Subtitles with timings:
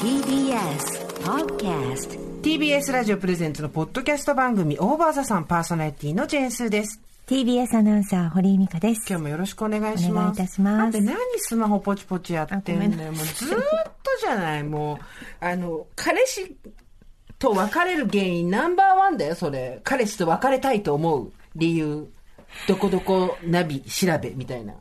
[0.00, 7.02] TBS Podcast TBS ラジオプレゼンツのポッドキャスト番組オーバーザさんパーソナリティのジェーンスーです。
[7.26, 9.04] TBS アナウンサー、堀井美香です。
[9.10, 10.10] 今日もよろしくお願いします。
[10.10, 13.02] お願いいたしますあんた何スマホポチポチやってんの？
[13.02, 13.12] よ。
[13.12, 13.62] もうずーっ
[14.02, 14.64] とじゃない。
[14.64, 16.56] もう、あの、彼氏
[17.38, 19.80] と別れる原因ナンバーワンだよ、それ。
[19.84, 22.10] 彼氏と別れたいと思う理由。
[22.66, 24.72] どこどこナビ調べみたいな。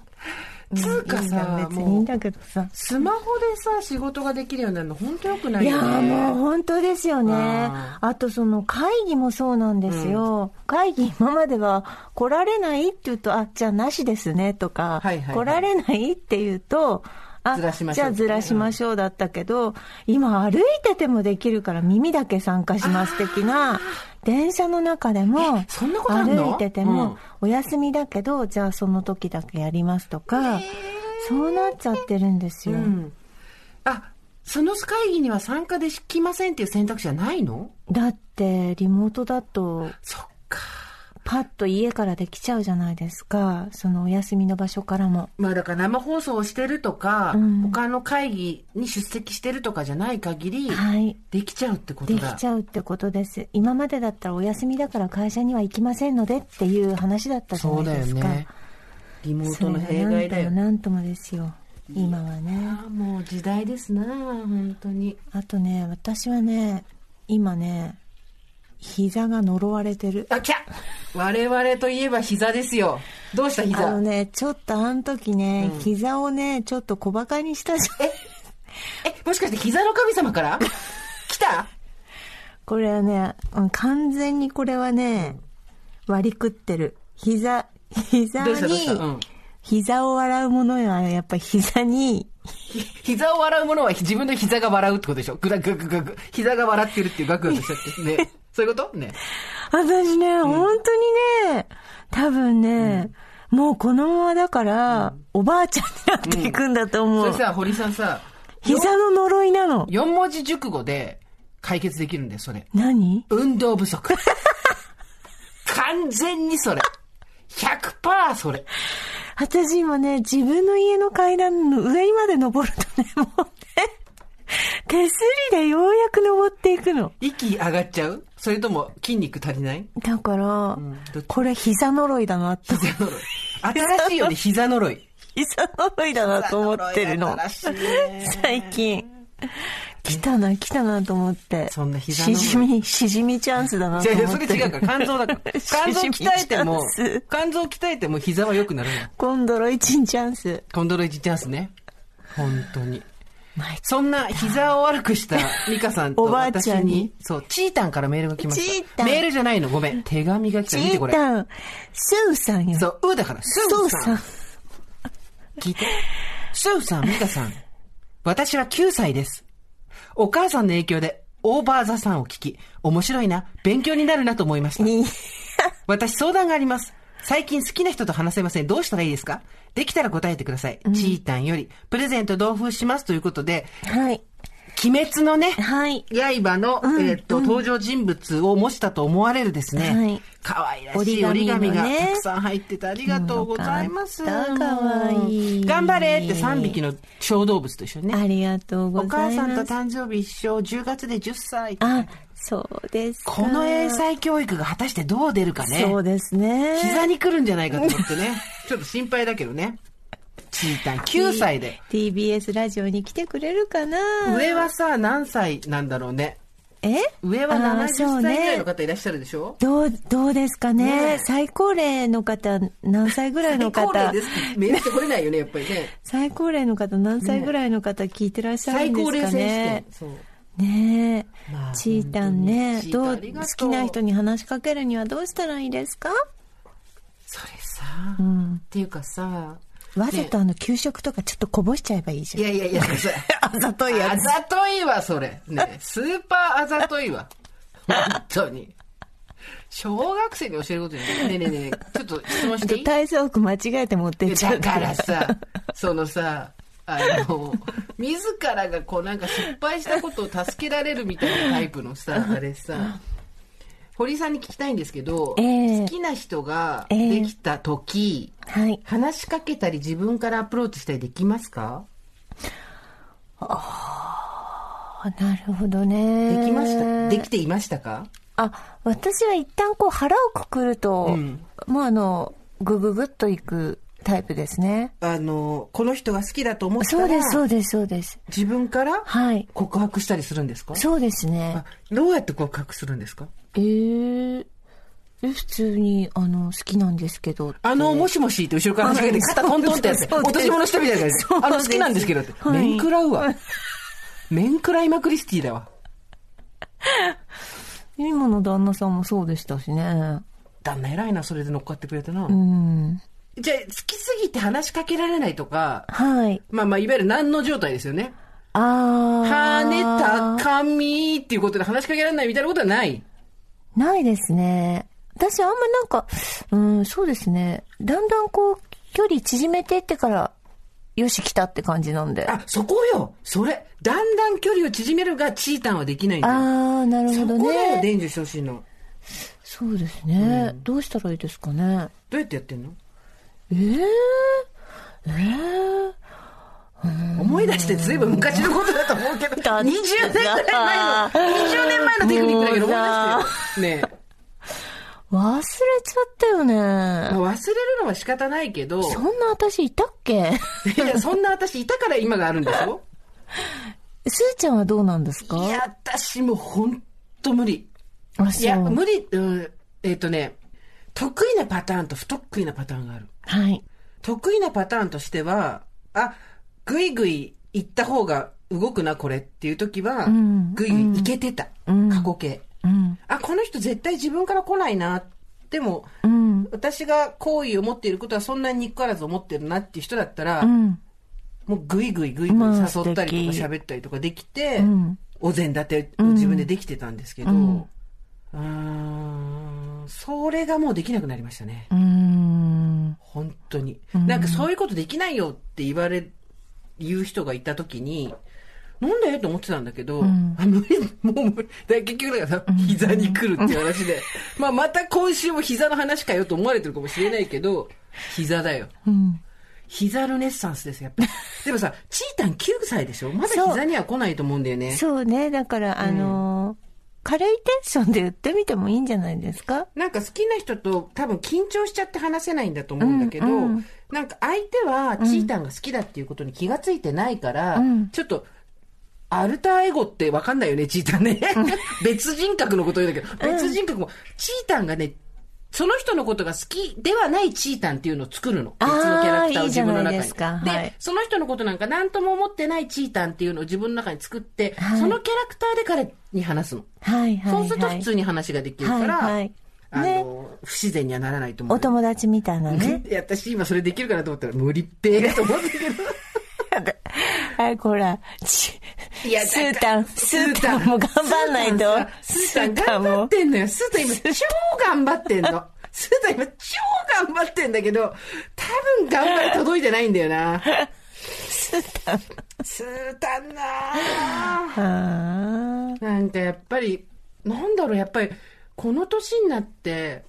[0.74, 2.68] つうかさ、別にいいんだけどさ。
[2.74, 5.88] スマホでさ、仕事ができるようになるの本当よくないいやよね。
[5.88, 7.34] ーもう本当ですよね。
[7.34, 10.52] ああとその会議もそうなんですよ。
[10.68, 17.10] 会議今までは来られないって言うと、あ、じゃあなしですねとか、はいはいはい来られないって言うと、あ、
[17.56, 19.76] ずらしましょうじゃあずらしましょうだったけど、
[20.08, 23.80] 今歩いててもできるから耳だけ参加します的な、
[24.24, 30.60] 電車の中でも、そんなこと歩いててうんも、お休みだけど、じゃあその時だけやりますとか、
[31.28, 32.78] そうなっちゃってるんですよ。
[32.78, 33.14] うん。
[33.84, 34.12] あ、
[34.44, 37.70] その会議には参加できませんっていう選択肢はないの？
[37.92, 40.60] だって、リモートだと、そっか。
[41.26, 43.68] パッと家からできちゃうじゃないですか。
[43.72, 45.32] そのお休みの場所からも。
[45.40, 51.18] まあだから生放送をしてるとか、うん他の会議に出席してるとかじゃない限り、はい。
[51.32, 52.34] できちゃうってことでだ。
[52.36, 53.48] きちゃうってことです。
[53.54, 58.28] 今までだったらお休みだから会社には行きませんのでっていう話だったじゃそうだよないですか。
[58.30, 58.48] ね。
[59.24, 60.52] リモートの弊害だよ。
[60.52, 61.52] なんともなんともですよ。
[61.92, 62.52] 今はね。
[62.90, 65.18] もう時代ですな本当に。
[65.32, 66.84] あとね、私はね、
[67.28, 67.98] 今ね、
[68.86, 70.28] 膝が呪われてる。
[70.30, 70.56] あ、きゃ
[71.16, 73.00] 我々といえば膝ですよ。
[73.34, 78.06] どうしたあ膝のね、ちょっとあの時ね、膝をね、ちょっと小馬鹿にしたじゃん。
[78.06, 78.12] え、
[79.26, 80.60] もしかして膝の神様から？
[81.28, 81.68] 来た？
[82.66, 85.38] これはね、うん完全にこれはね、
[86.08, 86.96] 割り食ってる。
[87.16, 87.66] 膝、
[88.12, 89.20] 膝にうん、
[89.62, 95.36] 膝を笑うものはやっぱり膝に、ひ膝を笑うものは自分の膝が笑うってことでしょ？
[95.36, 96.18] ぐだぐぐぐぐ。
[96.32, 98.18] 膝が笑ってるっていうガクガクしちゃって。
[98.24, 98.30] ね。
[98.56, 98.98] そういうこと？
[98.98, 99.12] ね。
[99.72, 100.96] 私ね、本当
[101.52, 101.68] にね、
[102.10, 103.12] 多分ね、
[103.50, 107.24] もうこのままだから、おばあちゃんになっていくんだと思。
[107.24, 108.22] そうれさ、堀さんさ、
[108.62, 109.86] 膝の呪いなの。
[109.88, 111.20] 4文字熟語で
[111.60, 112.66] 解決できるんだよ、それ。
[112.74, 113.26] 何？
[113.30, 114.14] 運動不足。
[115.76, 116.82] 完全にそれ。
[117.50, 118.64] 100%それ。
[119.38, 123.50] 私今ね、自分の家の階段の上まで登るとね、もうね、
[124.88, 125.16] 手す
[125.52, 127.12] りでようやく登っていくの。
[127.22, 128.24] 息上がっちゃう？
[128.38, 129.86] それとも筋肉足りない？
[130.04, 130.46] だから、
[131.14, 131.26] どっち？
[131.28, 132.76] これ膝呪いだなって。
[132.76, 133.16] 膝呪い。
[133.62, 135.08] 新しいよね、 膝呪い。
[135.36, 137.38] 膝呪いだなと思ってるの。
[138.42, 139.04] 最近。
[140.04, 141.70] 来たな、来たなと思って。
[141.72, 144.48] そんな膝しじみ、しじみチャンスだなと思って。
[144.48, 144.88] それ違うから。
[145.00, 145.52] 肝臓だから。
[145.60, 146.80] 肝臓鍛えても
[147.32, 148.96] 肝臓鍛えても膝は良くなるの。
[149.18, 150.64] コンドロイチンチャンス。
[150.72, 151.72] コンドロイチチャンスね。
[152.36, 153.02] 本当に。
[153.56, 155.38] 毎そんな膝を悪くした
[155.70, 158.88] ミカさんとおばあち私ゃんにに、そう、チータンからメールが来まチした。
[158.88, 160.04] ータンメールじゃないの、ごめん。
[160.04, 160.78] 手紙が来た。
[160.78, 161.14] チ見てこれ。
[161.14, 161.48] ータン、
[161.94, 162.80] スーさんよ。
[162.80, 164.20] そう、うだから、スーさん。。
[165.60, 165.86] 聞いて。
[166.54, 167.54] スーさん、ミカさん。
[168.24, 169.46] 私は9歳です。
[170.16, 174.84] お母さんの影響で、オーバーザさんを聞き、面白いな、勉強になるなと思いました。
[175.88, 176.94] 私相談があります。
[177.26, 178.68] 最近好きな人と話せません。
[178.68, 179.42] どうしたらいいですか？
[179.74, 180.80] できたら答えてください。
[180.94, 184.22] チータンより、プレゼント同封しますということで、はい。
[184.84, 186.06] 鬼滅のね、はい。
[186.12, 189.90] 刃の、えーっと、登場人物を模したと思われるですね。
[189.96, 194.22] はい可愛らしい折り紙紙がたくさん入っててありがとうございます。
[194.22, 198.14] よかった可愛い頑張れって3匹の小動物と一緒にね。
[198.14, 199.66] ありがとうごおざいます。
[199.66, 201.78] 母さんと誕生日一緒、10月で10歳。
[201.80, 202.06] あ、
[202.48, 203.32] そうですか。
[203.32, 205.82] この英才教育が果たしてどう出るかね。
[205.90, 206.78] そうですね。
[206.80, 208.30] 膝に来るんじゃないかと思ってね。
[208.70, 209.78] ちょっと心配だけどね。
[210.52, 211.82] チータン9歳で。
[211.90, 213.98] TBS ラジオに来てくれるかな？
[214.38, 216.38] 上はさ、何歳なんだろうね。
[216.82, 216.98] え？
[217.24, 219.56] 上はあー70そう歳ぐらいねの方いらっしゃるでしょ？
[219.60, 220.86] どう、どうですかね？
[220.86, 223.82] ねえ最高齢の方、何歳ぐらいの方？
[223.82, 225.90] 最高齢ですメールしてこれないよね、やっぱりね。
[226.04, 229.94] 最高齢の方、何歳ぐらいの方聞いてらっしゃる最んですか高齢選手ね権。。
[230.00, 230.10] そう。
[230.58, 236.10] ねえ、まあチータンねどう好きな人に話しかけるにはどうしたらいいですか？
[237.28, 237.84] それさ、
[238.20, 238.54] うん。
[238.56, 239.58] っていうかさ、
[239.96, 242.44] わざとあの給食とかちょっとこぼしちゃえばいいじゃん。
[242.44, 242.82] いやいやいや、
[243.42, 244.14] あざといやつ。
[244.14, 245.42] あざといわ、それ。
[245.48, 247.28] ね、 スーパーあざといわ。
[247.88, 247.98] 本
[248.30, 248.74] 当に。
[249.70, 251.28] 小学生に教えることじゃない。
[251.28, 252.84] ねえねえねえ、ちょっと質問していい？
[252.86, 255.28] 体操服間違えて持ってっちゃうだからさ、
[255.74, 256.52] そのさ、
[256.88, 257.54] あの、
[257.98, 263.00] 自らがこうなんか失敗したことを助けられるみたいなタイプのさ、あれさ、
[263.98, 265.80] 堀井さんに聞きたいんですけど、ええ。
[265.82, 268.80] 好きな人がええできた時、はい。
[268.84, 271.86] 話しかけたり自分からアプローチしたりできますか？
[273.40, 276.40] あ、なるほどね。
[276.40, 277.10] できました？
[277.10, 278.06] できていましたか？
[278.38, 278.52] あ、
[278.84, 281.44] 私は一旦こう腹をくくると、うん。
[281.68, 284.94] もうあの、ぐぐぐっといくタイプですね。
[285.02, 288.20] あの、この人が好きだと思ったら、そうです、そうです、そうです。
[288.30, 289.50] 自分からはい。
[289.54, 290.76] 告白したりするんですか？
[290.76, 291.66] そうですねあ。
[291.92, 293.28] どうやって告白するんですか？
[293.56, 294.46] えー、
[295.24, 297.56] え、普通に、あの、好きなんですけど。
[297.62, 301.08] あの、もしもしって後ろから話しかけて肩トントンってやって、落とし物したみたいな
[301.44, 302.34] あの、好きなんですけどって。
[302.38, 303.34] はい面食らうわ。
[304.30, 305.68] 面食らいまくりスティだわ。
[307.98, 310.20] 今の旦那さんもそうでしたしね。
[310.64, 312.26] 旦那偉いな、それで乗っかってくれたな。
[312.26, 313.02] うん。
[313.38, 316.42] じゃあ、好きすぎて話しかけられないとか、はい。
[316.50, 318.14] まあまあ、いわゆる何の状態ですよね。
[318.54, 319.66] あー。
[319.66, 323.04] 跳ねた髪っていうことで話しかけられないみたいなことはない。
[323.76, 324.88] ないですね。
[325.16, 326.08] 私あんまなんか、
[326.52, 327.64] うん、そうですね。
[327.82, 328.58] だんだんこう、
[328.94, 330.32] 距離縮めてってから、
[330.96, 332.26] よし来たって感じなんで。
[332.26, 336.34] ああ、そこよそれだんだん距離を縮めるがチータンはできないんだよ。
[336.34, 337.82] ー、なるほどそこだよ、ね。
[337.82, 338.64] 伝授してほしいの。
[339.44, 341.90] そうですね、どうしたらいいですかね。
[342.10, 342.74] どうやってやってんの？
[343.56, 343.82] えー、
[345.08, 352.78] えー、思い出してずいぶん昔のことだと思うけど、だって20年ぐらい前の、20年前のテクニックだけど思い
[353.24, 353.78] 出してよ。
[353.80, 353.84] ね
[355.12, 356.56] 忘れちゃったよね。
[356.56, 357.38] まあ忘れる
[357.82, 360.14] のは仕方ないけど、そんな私いたっけ？
[360.14, 362.82] いや、そんな私いたから今があるんでしょ？
[364.08, 365.38] すーちゃんはどうなんですか？
[365.38, 366.84] いや、私もうほん
[367.22, 367.70] と無理。
[368.40, 369.52] いや、無理、うん、
[369.84, 370.36] えっ、とね、
[370.94, 373.08] 得意なパターンと不得意なパターンがある。
[373.26, 373.64] はい。
[374.02, 375.64] 得意なパターンとしては、
[375.94, 376.14] あ、
[376.66, 381.48] ぐいぐい行った方が動くな、これっていう時は、んぐいぐい行けてた。
[381.68, 382.42] うん過去形。
[382.64, 382.98] うん。
[383.08, 385.04] あ、この人絶対自分から来ないな。
[385.50, 386.48] でも、うん。
[386.52, 390.80] 私が好意を持っていることはそんなに憎からず思ってるなっていう人だったら、うん。
[391.46, 395.00] もうぐいぐいぐいぐいまあ誘ったりとか喋ったりとかできて、うん。
[395.20, 397.66] お膳立てを自分でできてたんですけど、うん、
[399.88, 401.68] それがもうできなくなりましたね。
[401.72, 402.98] うーん。
[403.00, 403.80] 本当に。
[403.94, 406.10] なんかそういうことできないよって言われ、
[406.80, 408.14] 言う人がいたときに、
[408.82, 411.50] なんでと思ってたんだけど、んあ無理、もう無理。
[411.68, 414.02] だ結局だからさ、膝に来るっていう話で、
[414.38, 417.70] まあまた今週も膝の話かよと思われてるかもしれないけど、
[418.16, 418.68] 膝だよ。
[418.86, 419.22] うん。
[419.68, 421.10] 膝ルネッサンスです、やっぱり。
[421.46, 423.12] でもさ、チータン9歳でしょ？
[423.12, 424.76] まだ膝には来ないと思うんだよね。
[424.76, 425.32] そうね。
[425.32, 426.65] だから、あのー
[427.06, 429.68] 軽いテンションで言ってみてもいいんじゃないですか？
[429.76, 437.90] なんか好きな人と多分緊張しちゃって話せないんだと思うんだけど、うんうんなんか相手はチータンが好きだっていうことに気がついてないから、うん。
[437.92, 438.26] ちょっと、
[439.12, 441.22] アルターエゴってわかんないよね、チータンね。
[441.86, 444.94] 別人格のこと言うんだけど、別人格も、チータンがね、
[445.56, 448.56] その人のことが好きではないチータンっていうのを作るの。
[448.60, 449.98] 別のキャラクターを自分の中に。
[449.98, 456.66] いいではいで、その人のことなんか何とも思ってないチータンっていうのを自分の中に作って、はいそのキャラクターで彼に話すの。
[456.82, 457.48] はいはい、はい。
[457.48, 459.34] そうすると普通に話ができるから、はいはい
[459.72, 460.06] あの、ね
[460.44, 461.58] 不自然にはならないと思う。
[461.58, 462.84] お友達みたいなね。
[462.92, 465.95] 私今それできるかなと思ったら無理っぺーと思ったけど。
[467.38, 468.60] はい、ほら、ち
[469.04, 471.78] いやスータン、スータンも頑張んないと。
[472.02, 473.48] スータン頑張ってんのよ。
[473.48, 474.26] スータン今超
[474.66, 475.44] 頑張ってんの。
[475.72, 476.34] スータン今超
[477.06, 477.94] 頑張ってんだけど、
[478.36, 478.46] 多
[478.80, 480.42] 分頑張り届いてないんだよな。
[481.28, 482.00] スータン。
[482.44, 483.44] スータンな
[485.82, 486.86] なんかやっぱり、
[487.26, 488.10] なんだろう、やっぱり、
[488.56, 490.06] この年になって、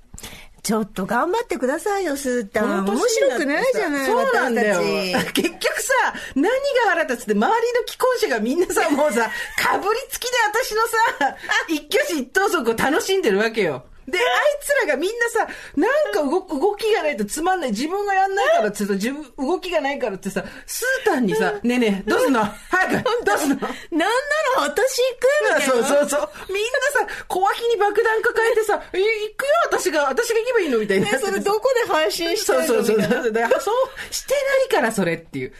[0.67, 2.85] ちょっと頑張ってくださいよ、スータン。
[2.87, 4.81] 面白くないじゃないそうなんだよ。
[5.33, 5.93] 結局さ、
[6.35, 6.51] 何が
[6.89, 9.31] 腹立つって、周りの既婚者がみんなさ、もうさ、
[9.63, 11.37] かぶりつきで私のさ、
[11.69, 13.85] 一挙手一投足を楽しんでるわけよ。
[14.07, 14.25] で、あい
[14.63, 17.71] つらがみんなさ、なんか動く、動きがないとつまんない。
[17.71, 22.45] 自分がやんないからってさ、自分、動きがないからってさ、スータンにさ、ねえねえ、どうすんの？
[22.71, 23.57] 早く、どうすんの？
[23.57, 24.13] なんなら
[24.63, 25.73] 私行くみたいな。
[25.73, 26.53] そうそうそう。
[26.53, 26.63] みん
[27.03, 29.05] なさ、小脇に爆弾抱えてさ、え、行
[29.37, 31.11] くよ、私が、私が行けばいいのみたいな。
[31.11, 33.03] ねそれどこで配信してるのそうそうそう。
[33.03, 35.53] そう、してないからそれっていう。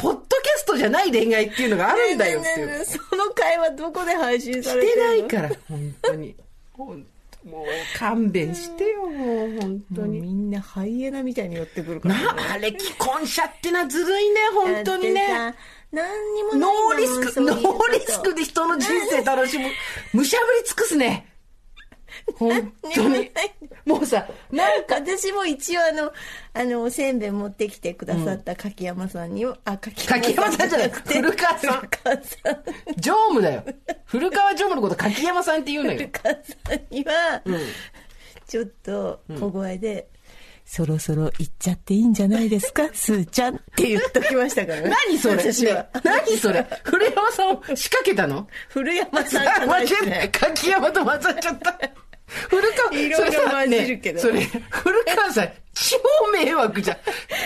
[0.00, 2.56] ポッドキャストじゃない恋愛っていうのがあるんだよっていう。
[2.58, 6.36] ねえねえねえその会話どこで配信されしててるのないから、本当に。
[6.72, 7.06] ほん
[7.50, 10.20] もう勘弁してよ、もう本当に。
[10.20, 15.54] みんなハイエナみたいに寄ってくるから、な、あれ、既婚者ってのはずるいね、本当にね。
[15.90, 19.68] 何にもないんノーリスク、ノーリスクで人の人生楽しむ。
[20.12, 21.27] むしゃぶり尽くすね。
[22.38, 23.30] 本当に。
[23.84, 26.12] もうさ、なんか、私も一応あの、
[26.54, 32.64] あの、おせんべい持ってきてくださった柿山さんには、あ、柿柿山さんじゃなくて古川さん古川さん。
[32.98, 33.64] 常務だよ。
[34.04, 36.10] 古川常務のこと柿山さんって言うのよ古。
[36.10, 36.40] 川さ
[36.74, 37.60] んには、うん
[38.46, 40.08] ちょっと小声で、
[40.64, 44.90] そろそろ行っちゃっていいんじゃないですか、 すーちゃんって言っときましたからね。
[45.06, 45.36] 何それ？
[45.36, 45.86] 私は。
[46.02, 46.66] 何それ？
[46.82, 48.48] 古山さんを仕掛けたの？
[48.70, 50.30] 古山さんじゃないね。
[50.32, 51.78] 柿山と混ざっちゃった。
[52.48, 55.96] 古川、いろいろそれさ混じるけどねそれ、古川さん、超
[56.32, 56.96] 迷惑じゃん。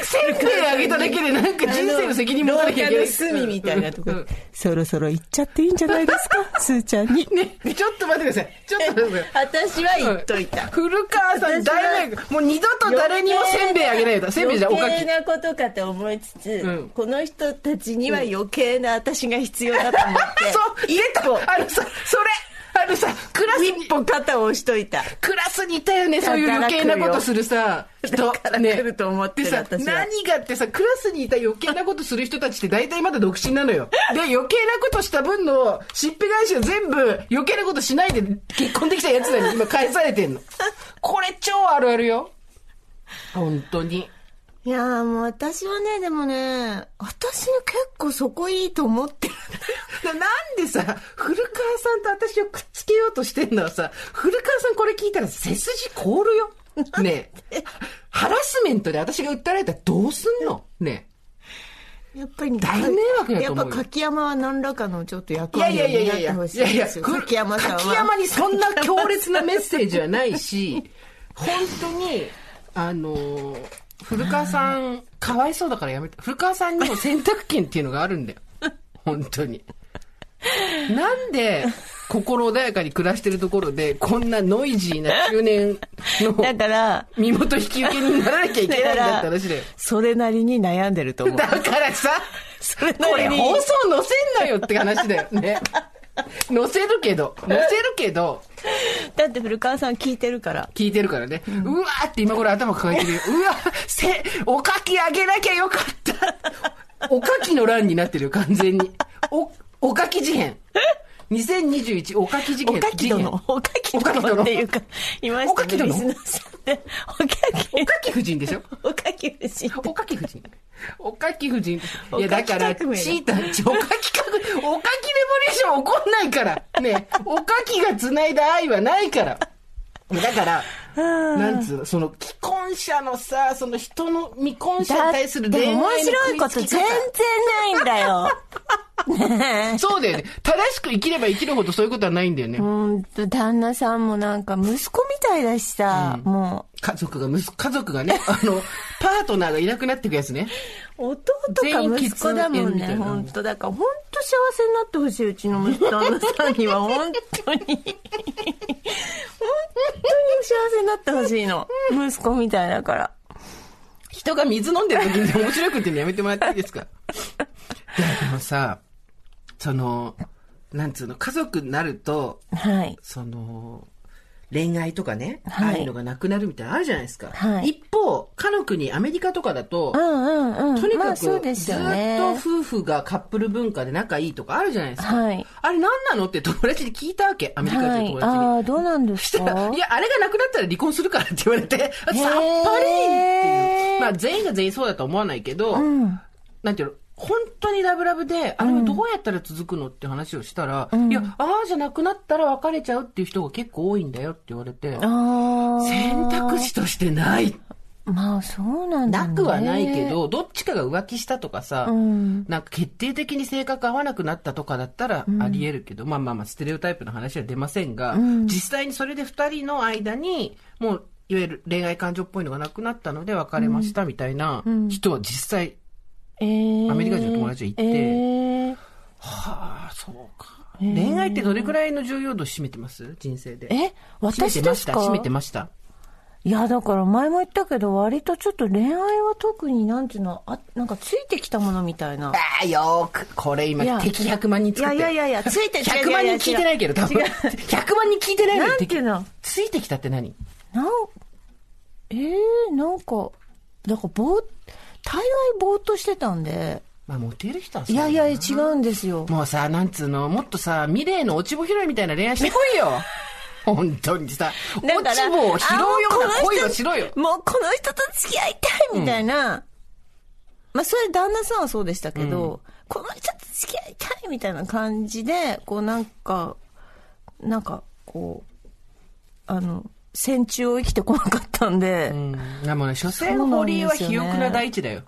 [0.03, 3.07] せんべいあげただけでなんか人生の責任持たなきゃいけない。
[3.07, 7.27] 隅みたいなとこうんうんそろそろ行っちゃっていいんじゃないですか、すーちゃんに。
[7.33, 8.63] ね、ちょっと待ってください。
[8.67, 9.31] ちょっと待ってください。
[9.33, 10.67] 私は言っといた。
[10.69, 12.33] 古川さん大迷惑。
[12.33, 14.31] もう二度と誰にもせんべいあげないよ。
[14.31, 14.83] せんべいじゃおかき。
[14.83, 21.23] 余計なことかと思いつつ、うんこの人たちには余計な私が必要だと思って、そう、出た
[21.55, 22.25] あのさ、それ、
[22.85, 25.03] あのさ、クラスに一、歩肩を押しといた。
[25.21, 28.17] クラスにいたよね、そういう余計なことするさ、人。
[28.17, 33.89] だから来ると思ってさ、何がってさ、クラスにいた余計なことする人たちって大体まだ独身なのよ。
[34.13, 40.41] で、余計なことした分の、しっぺ返しを全部、余計なことしないで結婚できた奴らに今返されてんの。
[41.01, 42.31] これ超あるあるよ。
[43.35, 44.09] 本当に。
[44.65, 47.53] いやーもう私はね、でもね、私結
[47.99, 49.35] 構そこいいと思ってる。
[50.05, 50.83] な なんでさ、
[51.17, 56.51] 古川さんと私をくっつけようとしてんのはさ、古川さんこれ聞いたら背筋凍るよ。
[57.03, 57.65] ねえ。
[58.11, 60.65] ハラスメントで私が訴えられたらどうすんの？
[60.81, 61.09] ね
[62.15, 65.73] やっぱり大迷惑だと思うよやっぱ柿山は何らかのちょっと役え。
[65.73, 66.33] いや割をいやいやいやいや。
[66.35, 67.05] 担ってほしいいやいや、ですよ。
[67.05, 67.77] 柿山さんは。
[67.79, 70.89] 柿山にそんな強烈なメッセージはないし、
[71.35, 71.49] 本
[71.81, 72.31] 当に、
[72.75, 76.17] あのー古川さん、かわいそうだからやめて。
[76.21, 78.41] 古川さんにも選択権っていうのがあるんだよ。
[79.05, 79.65] 本当に。
[80.91, 81.65] なんで、
[82.09, 85.79] 心穏やかに暮らしてるところで、こんなノイジーな中年
[86.21, 89.63] のだから、身元引き受けにならなきゃいけないんだって話だよ。
[89.77, 91.37] それなりに悩んでると思う。
[91.37, 92.11] だからさ、
[92.61, 93.41] それこれなりに。
[93.41, 94.05] 放送載
[94.39, 95.61] せんなよって話だよね。
[96.49, 98.43] 載せるけど、載せるけど、
[99.17, 100.69] だって古川さん聞いてるから。
[100.75, 101.43] 聞いてるからね。
[101.65, 103.21] うわーって今頃頭抱えてるよ。
[103.29, 107.09] うわせ、おかきあげなきゃよかった。
[107.09, 108.91] おかきの欄になってるよ、完全に。
[109.31, 109.51] お、
[109.81, 110.57] おかき事変。
[111.31, 112.81] 2021おかき事お変。
[112.83, 113.43] かき殿？
[113.49, 114.81] おかき殿っていうか、
[115.23, 115.95] いましたね、おかき殿？
[115.95, 116.15] おか
[117.73, 118.61] おかき夫人でしょ？
[118.61, 119.73] き、おかき夫人。
[119.89, 120.43] おかき夫人。
[120.99, 121.81] おかき夫人。
[122.11, 126.81] おいや、だから、チーター、ちおかき革命、おかきレボリューション起こんないから。
[126.81, 129.39] ね、おかきが繋いだ愛はないから。
[130.11, 130.63] だから、
[130.97, 138.29] なんつうの、その、既婚者のさ、その人の未婚者に対する恋愛の面白いこと全然ないんだよ。
[139.79, 140.25] そうだよね。
[140.43, 142.59] 正しく生きれば生きるほどそういうことはないんだよね。
[142.59, 148.61] ほんと、旦那さんもなんか息子みたいだしさ、も家族が、息子家族がね、 あの、
[149.01, 150.49] パートナーがいなくなっていくやつね。
[150.99, 151.23] う、弟
[151.73, 153.43] か息子だもんね、全員血縁みたいなほんと。
[153.43, 157.05] だから、ほんと 幸せになってほしい、うちの息子旦那さんには、ほんとに。
[157.05, 157.73] ほんとに
[160.43, 161.67] 幸せになってほしいの。
[161.91, 163.11] 息子みたいだから。
[164.11, 166.87] 人が水飲んでる時に面白いこと言うのやめてもらっていいですか？
[167.97, 168.81] でもさ、
[169.59, 170.17] その、
[170.73, 172.97] なんつうの、家族になると、はい。
[173.03, 173.89] その、
[174.53, 177.29] 恋愛とかね、はいああいうのがなくなるみたいなのあるじゃないですか。
[177.33, 180.81] はい一方、かの国、アメリカとかだとう、んうんうん。
[180.81, 181.41] とにかく、ずっ。
[181.41, 185.15] と夫婦がカップル文化で仲いいとかあるじゃないですか。
[185.17, 188.07] はいあれ何なのって友達に聞いたわけ、アメリカはい。
[188.07, 188.39] 人の友達に。
[188.45, 189.45] ああ、どうなんですか？
[189.45, 194.01] いや、あれがなくなったら離婚するからって言われて、あさっぱりっていう。
[194.01, 196.21] まあ、全員が全員そうだとは思わないけど、うん。
[196.63, 204.99] なんていうの、本当にラブラブで、あれはどうやったら続くのって話をしたら、いや、ああじゃなくなったら別れちゃうっていう人が結構多いんだよって言われて。
[204.99, 207.55] 選択肢としてない。
[208.05, 209.29] まあそうなんだ、ね。
[209.29, 210.09] なくはないけ。
[210.09, 212.45] ど、どっちかが浮気したとかさ、うん。
[212.49, 225.77] なんか決定的に性格合わなくなったとかだったらあり得るけど、まあまあまあステレオタイプの話は出ませんが、ん実際にそれで二人の間に、もう、いわゆる恋愛感情っぽいのがなくなったので別れましたみたいな人は実際、
[226.41, 228.79] えー、アメリカ人の友達がいてえー、は
[229.89, 230.51] あ、そうか。
[230.81, 233.15] 恋愛ってどれくらいの重要度を占めてます？
[233.21, 233.69] 人生で。
[233.71, 233.93] え？
[234.21, 234.95] 私ですか？
[234.95, 235.69] 占めてました？
[236.45, 242.31] いや、だから前も言ったけど、割とちょっと恋愛は特になんていうの、あ、なんかついてきたものみたいな。
[242.31, 243.33] ああ、よーく。
[243.37, 244.97] これ今敵100万人い作って。
[244.97, 247.17] いやいやいや、ついて100万人聞いてないけど、多分。
[247.17, 249.25] 違う100万人聞いてないなんていうの？
[249.41, 250.35] ついてきたって何？
[250.73, 250.87] なん、
[252.11, 253.31] えー、なんか、
[253.87, 254.45] だからぼー、
[255.05, 255.25] 大概
[255.61, 259.27] ぼーっとしてたんで、まあ、モテる人はそういやいや、違うんですよ。
[259.29, 262.93] もうさ、なんつうの、もっとさ、ミレーの落ち穂拾いみたいな恋愛してこいよ。
[263.65, 267.07] 本当にさ、落ち穂を拾うようなあ恋をしろよ。
[267.17, 269.65] もうこの人と付き合いたいみたいな。
[270.73, 276.57] まあ、それ旦那さんはそうでしたけど、この人と付き合いたいみたいな感じで、こうなんか、
[277.41, 278.69] なんか、こう、
[279.47, 282.63] あの、戦中を生きてこなかったんで、うん。
[282.63, 285.03] でもね、所詮堀江は肥沃な大地だよ。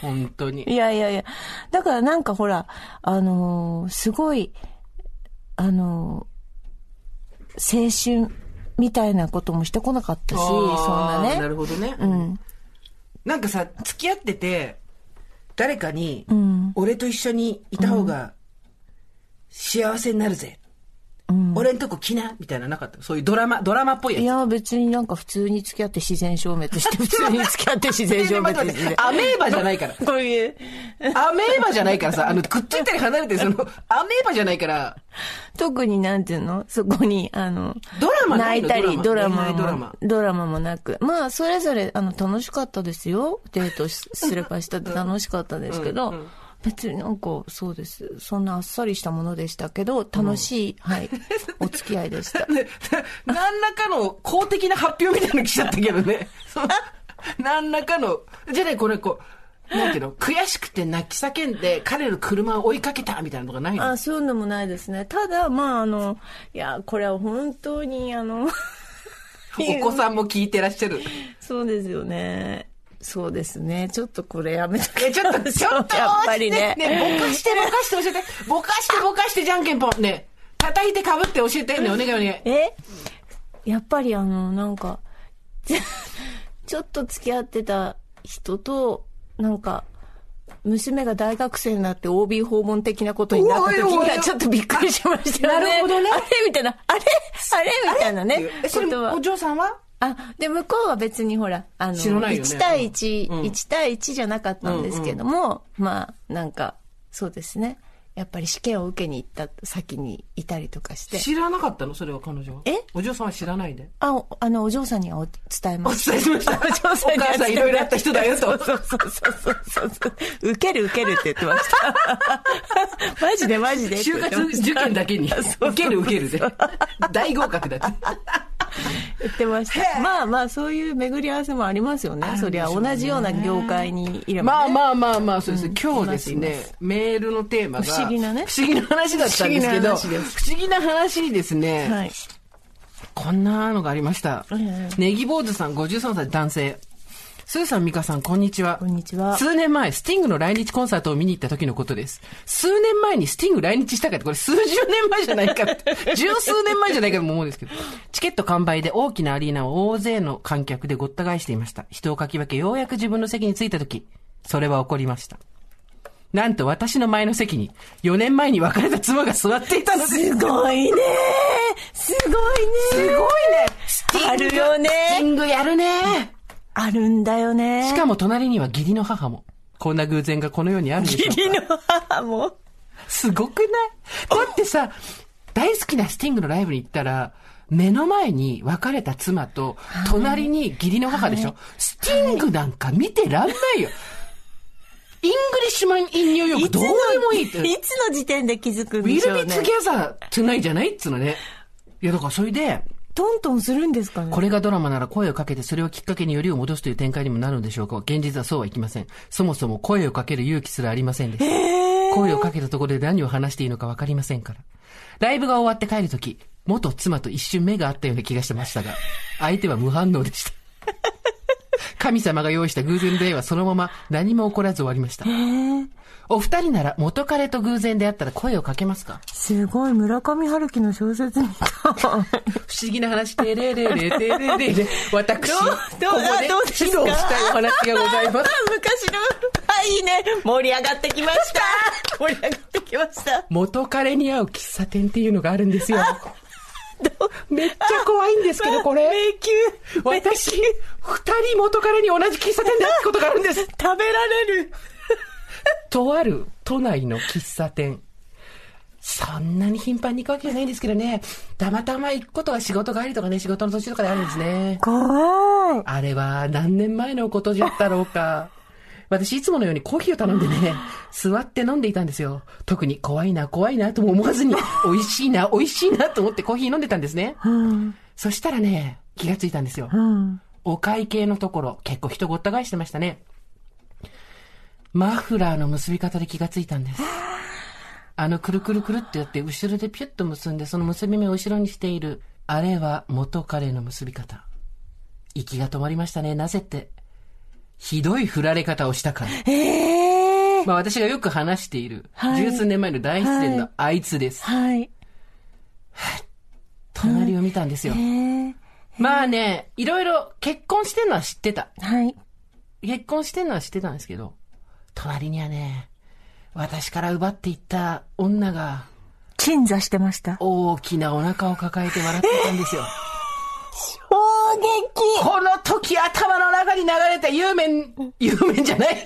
[0.00, 0.64] 本当に。
[0.70, 1.24] いやいやいや。
[1.70, 2.66] だからなんかほら、
[3.02, 4.52] あのーすごい、
[5.56, 6.38] あのー
[7.60, 8.32] 青春
[8.78, 11.40] みたいなこともしてこなかったし、そんなね。
[11.40, 11.96] なるほどね。
[11.98, 12.40] うん。
[13.24, 14.78] なんかさ、付き合ってて、
[15.56, 16.72] 誰かに、うん。
[16.76, 18.34] 俺と一緒にいた方が
[19.50, 20.60] 幸せになるぜ。
[21.28, 21.52] うん。
[21.56, 23.02] 俺んとこ来なみたいなのなかった？
[23.02, 24.22] そういうドラマ、ドラマっぽいやつ。
[24.22, 28.94] いや、別になんか普通に付き合って自然消滅して、 普通に付き合って自然消滅して。
[28.96, 29.94] アメーバじゃないから。
[29.94, 30.56] こういう、
[31.14, 33.50] アメーバじゃないからさ、あの、くっついたり離れてる、その、
[33.88, 34.96] アメーバじゃないから、
[35.58, 36.64] 特になんていうの？
[36.68, 38.68] そこに、あの、ドラマないの？
[38.68, 40.96] 泣いたり、ドラマ恋愛ドラマも、ドラマもなく。
[41.00, 43.40] まあ、それぞれ、あの、楽しかったですよ。
[43.52, 46.14] デートしすればしたって楽しかったですけど、
[46.68, 48.14] 別になんか、そうです。
[48.18, 51.08] そんなあっさりしたものでしたけど、楽しい、はい、
[51.60, 52.46] お付き合いでした。
[52.52, 52.66] ね
[53.24, 56.28] 何らかの公的な発表みたいなの来ちゃったけどね。
[57.38, 58.20] 何らかの、
[58.52, 59.18] じゃあね、これこ
[59.72, 63.84] う、なんていうの、悔しくて泣き叫んで、彼の車を追いかけたみたいなのがないの？
[63.90, 65.04] あ、そういうのもないですね。
[65.04, 66.18] ただ、まあ、あの、
[66.54, 68.48] いや、これは本当に、あの、
[69.58, 71.00] お子さんも聞いてらっしゃる。
[71.40, 72.67] そうですよね。
[73.00, 73.88] そうですね。
[73.92, 76.74] ちょっとこれやめとえ、ちょっと、 ちょっと、やっぱりね。
[76.76, 78.28] ね、ぼかしてぼかして教えて。
[78.48, 80.00] ぼかしてぼかしてじゃんけんぽん。
[80.02, 80.28] ね、
[80.58, 81.78] 叩いてかぶって教えて。
[81.78, 82.28] ね、お願いお願い。
[82.44, 82.74] え
[83.64, 84.98] やっぱりあの、なんか、
[86.66, 89.04] ちょっと付き合ってた人と、
[89.38, 89.84] なんか、
[90.64, 95.66] 娘が大学生になって OB 訪問的なことになった時にはちょっとびっくりしましたよね。
[95.66, 96.22] なるほどねあれ？
[96.46, 97.00] みたいな、あれ？
[97.52, 97.72] あれ？
[97.94, 98.50] みたいなね。
[98.64, 99.76] え、それ、お嬢さんは？
[100.00, 102.48] あ、で、向こうは別にほら、あの、知らないよね。
[102.48, 103.42] 1対1、うん。
[103.42, 106.76] 1対1じゃなかったんですけども、まあ、なんか、
[107.10, 107.78] そうですね。
[108.18, 111.20] やっぱり試験を受けに行った先にいたりとかして。
[111.20, 111.94] 知らなかったの？
[111.94, 112.62] それは彼女は？
[112.64, 112.80] え？
[112.92, 113.88] お嬢さんは知らないで？
[114.00, 116.10] あ、おあの、お嬢さんにはお伝えおました。
[116.10, 116.52] 伝えしました。
[116.52, 118.40] お お嬢さんには母さんいろいろあった人だよと。
[118.40, 120.50] そうそうそうそうそうそう。
[120.50, 122.42] 受ける受けるって言ってました。
[123.24, 125.30] マジでマジで就活受験だけに。
[125.60, 126.42] 受ける受けるで。
[127.12, 127.96] 大合格だって。
[129.20, 130.00] 言ってました。
[130.00, 132.36] まあまあ、そういう巡り合わせもありますよね。
[132.38, 134.72] そりゃ同じような業界にいれば、ね。
[134.72, 135.74] まあまあまあまあ、そうですね。
[135.82, 137.84] 今日ですねす、メールのテーマが。
[138.08, 142.10] 不思議なね不思議な話だったんですけど、不思議な話にですね、はい。
[143.14, 144.88] こんなのがありましたえ。
[144.96, 146.78] ネギ坊主さん53歳男性。
[147.48, 148.76] スーさん、ミカさん、こんにちは。
[148.76, 152.20] こんにちは数年前、スティングの来日コンサートを見に行った時のことです。
[152.44, 157.72] 数年前にスティング来日したかって、これ数十年前じゃないかって、 十数年前じゃないかとも思うんですけど。
[158.12, 161.86] チケット完売で大きなアリーナを大勢の観客でごった返していました。
[161.90, 164.04] 人をかき分け、ようやく自分の席に着いた時、
[164.46, 165.38] それは起こりました。
[166.32, 167.70] なんと私の前の席に、
[168.02, 170.16] 4年前に別れた妻が座っていたのです。
[170.16, 171.02] すごいね
[171.94, 173.26] すごいねすごいね
[173.86, 176.34] スティングあるよねスティングやるね
[176.74, 177.88] あるんだよね。
[177.88, 179.44] しかも隣には義理の母も。
[179.78, 182.56] こんな偶然がこの世にあるんでしょうか義理の母も。
[183.08, 183.68] すごくない？
[184.46, 184.90] だってさ、
[185.54, 187.32] 大好きなスティングのライブに行ったら、
[187.70, 189.76] 目の前に別れた妻と、
[190.08, 193.88] 隣に義理の母でしょ、スティングなんか見てらんないよ。
[195.22, 197.58] Englishman in New York どうでもいいって。
[197.58, 199.40] いつの時点で気づくんでしょうね。
[199.42, 201.36] We'll be together tonight じゃないっつうのね。
[202.00, 202.82] いや、だからそれで、
[203.14, 209.06] トントンするんですかねこれがドラマなら声をかけてそれをきっかけによりを戻すという展開にもなるのでしょうか現実はそうはいきません。
[209.28, 212.14] そもそも声をかける勇気すらありませんでした。
[212.14, 214.60] 声をかけたところで何を話していいのかわかりませんから。
[215.18, 218.94] ライブが終わって帰るとき、元妻と一瞬目が合ったような気がしてましたが、
[219.40, 220.52] 相手は無反応でした。
[221.98, 225.24] 神様が用意した偶然出会いはそのまま何も起こらず終わりました。
[226.30, 229.20] お二人なら元彼と偶然出会ったら声をかけますか？
[229.32, 231.68] すごい、村上春樹の小説みたい。
[231.88, 231.88] 不
[232.82, 235.64] 思議な話、てれれれ、てれれれ、私、こ
[235.98, 236.90] どうでどうですか？
[236.90, 238.50] 披露したいお話がございます。
[238.70, 239.18] 昔の、
[239.68, 240.22] あ、いいね。
[240.44, 241.60] 盛り上がってきました。
[242.18, 243.44] 盛り上がってきました。
[243.48, 245.98] 元彼に会う喫茶店っていうのがあるんですよ。
[247.50, 249.08] めっちゃ怖いんですけど、これ。
[249.08, 250.20] 迷宮。
[250.20, 253.60] 私、二人元彼に同じ喫茶店で会ったことがあるんです。
[253.80, 254.72] 食べられる。
[255.90, 258.00] とある都内の喫茶店。
[259.00, 261.22] そんなに頻繁に行くわけじゃないんですけどね。
[261.56, 264.78] たまたま行くことが仕事帰りとかね、仕事の途中とかであるんですね。
[264.82, 265.82] 怖い。
[265.86, 268.50] あれは何年前のことじゃったろうか。
[269.08, 270.74] 私いつものようにコーヒーを頼んでね、
[271.10, 272.42] 座って飲んでいたんですよ。
[272.66, 277.36] 特に怖いな、怖いなとも思わずに、 美味しいな、美味しいなと思ってコーヒー飲んでたんですね。
[277.44, 277.94] うん。
[278.16, 279.88] そしたらね、気がついたんですよ。
[279.92, 280.40] うん。
[280.64, 283.22] お会計のところ、結構人ごった返してましたね。
[284.92, 287.02] マフラーの結び方で気がついたんです。
[288.16, 294.44] あの、くるくるくるってやって、後ろでピュッと結んで、その結び目を後ろにしている、あれは元彼の結び方。
[295.34, 296.34] 息が止まりましたね。
[296.34, 296.90] なぜって。
[297.78, 299.30] ひどい振られ方をしたから。
[299.46, 304.44] ええまあ私がよく話している、はい十数年前の大失恋はいのあいつです。
[304.44, 304.90] はい。
[306.92, 307.94] 隣を見たんですよ。
[307.96, 308.54] ええ
[308.98, 311.68] まあね、いろいろ結婚してんのは知ってた。
[311.78, 312.14] はい。
[312.82, 314.34] 結婚してんのは知ってたんですけど、
[314.94, 315.88] 隣にはね、
[316.52, 318.86] 私から奪っていった女が、
[319.36, 320.36] 鎮座してました。
[320.40, 322.82] 大きなお腹を抱えて笑ってたんですよ。
[324.10, 324.16] 衝
[324.56, 327.64] 撃この時頭の中に流れた有名、
[328.18, 329.04] 有名じゃない？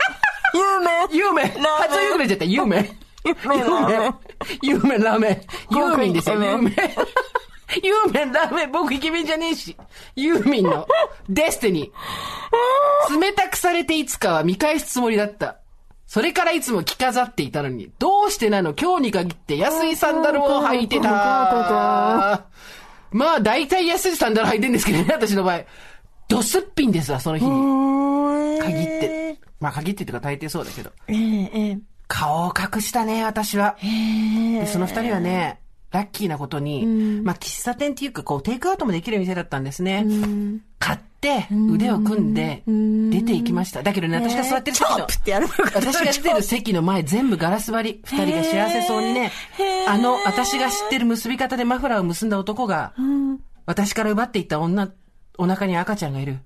[0.55, 0.91] 有名？
[1.17, 2.91] 有名初有名じゃった、有名。
[3.25, 4.15] 有名。
[4.63, 5.43] 有名ラーメン。
[5.77, 6.71] ユーミンですよ、有名。
[7.83, 9.75] ユーメンラーメン、僕イケメンじゃねえし。
[10.15, 10.87] ユーミンの
[11.29, 13.21] デスティニー。
[13.21, 15.57] 冷たくされていつかは見返すつもりだった。
[16.07, 18.75] それからいつも着飾っていたのに、どうしてなの？
[18.75, 22.45] 今日に限って安いサンダルを履いてた。
[23.13, 25.61] まあ、大体安いサンダル履いてんですけどね、私の場合。
[26.29, 28.61] ドスッピンですわ、その日に。
[28.61, 29.39] 限って。
[29.61, 30.91] まあ、限ってっていうか大抵そうだけど。
[32.09, 33.77] 顔を隠したね、私は。
[33.81, 36.87] で、その二人はね、ラッキーなことに、
[37.23, 40.07] まあ、喫茶店っていうか、こう、テイクアウトもできる店だったんですね。
[40.79, 41.12] 買って、
[41.73, 43.83] 腕を組んで、出て行きました。
[43.83, 45.07] だけどね、私が座ってる席の
[45.75, 48.03] 私が出てる席の前全部ガラス張り。
[48.05, 49.31] 二人が幸せそうにね、
[49.87, 52.93] あの、私が知ってる結び方でマフラーを結んだ男が、
[53.67, 54.91] 私から奪っていった女、
[55.39, 56.41] お腹に赤ちゃんがいる。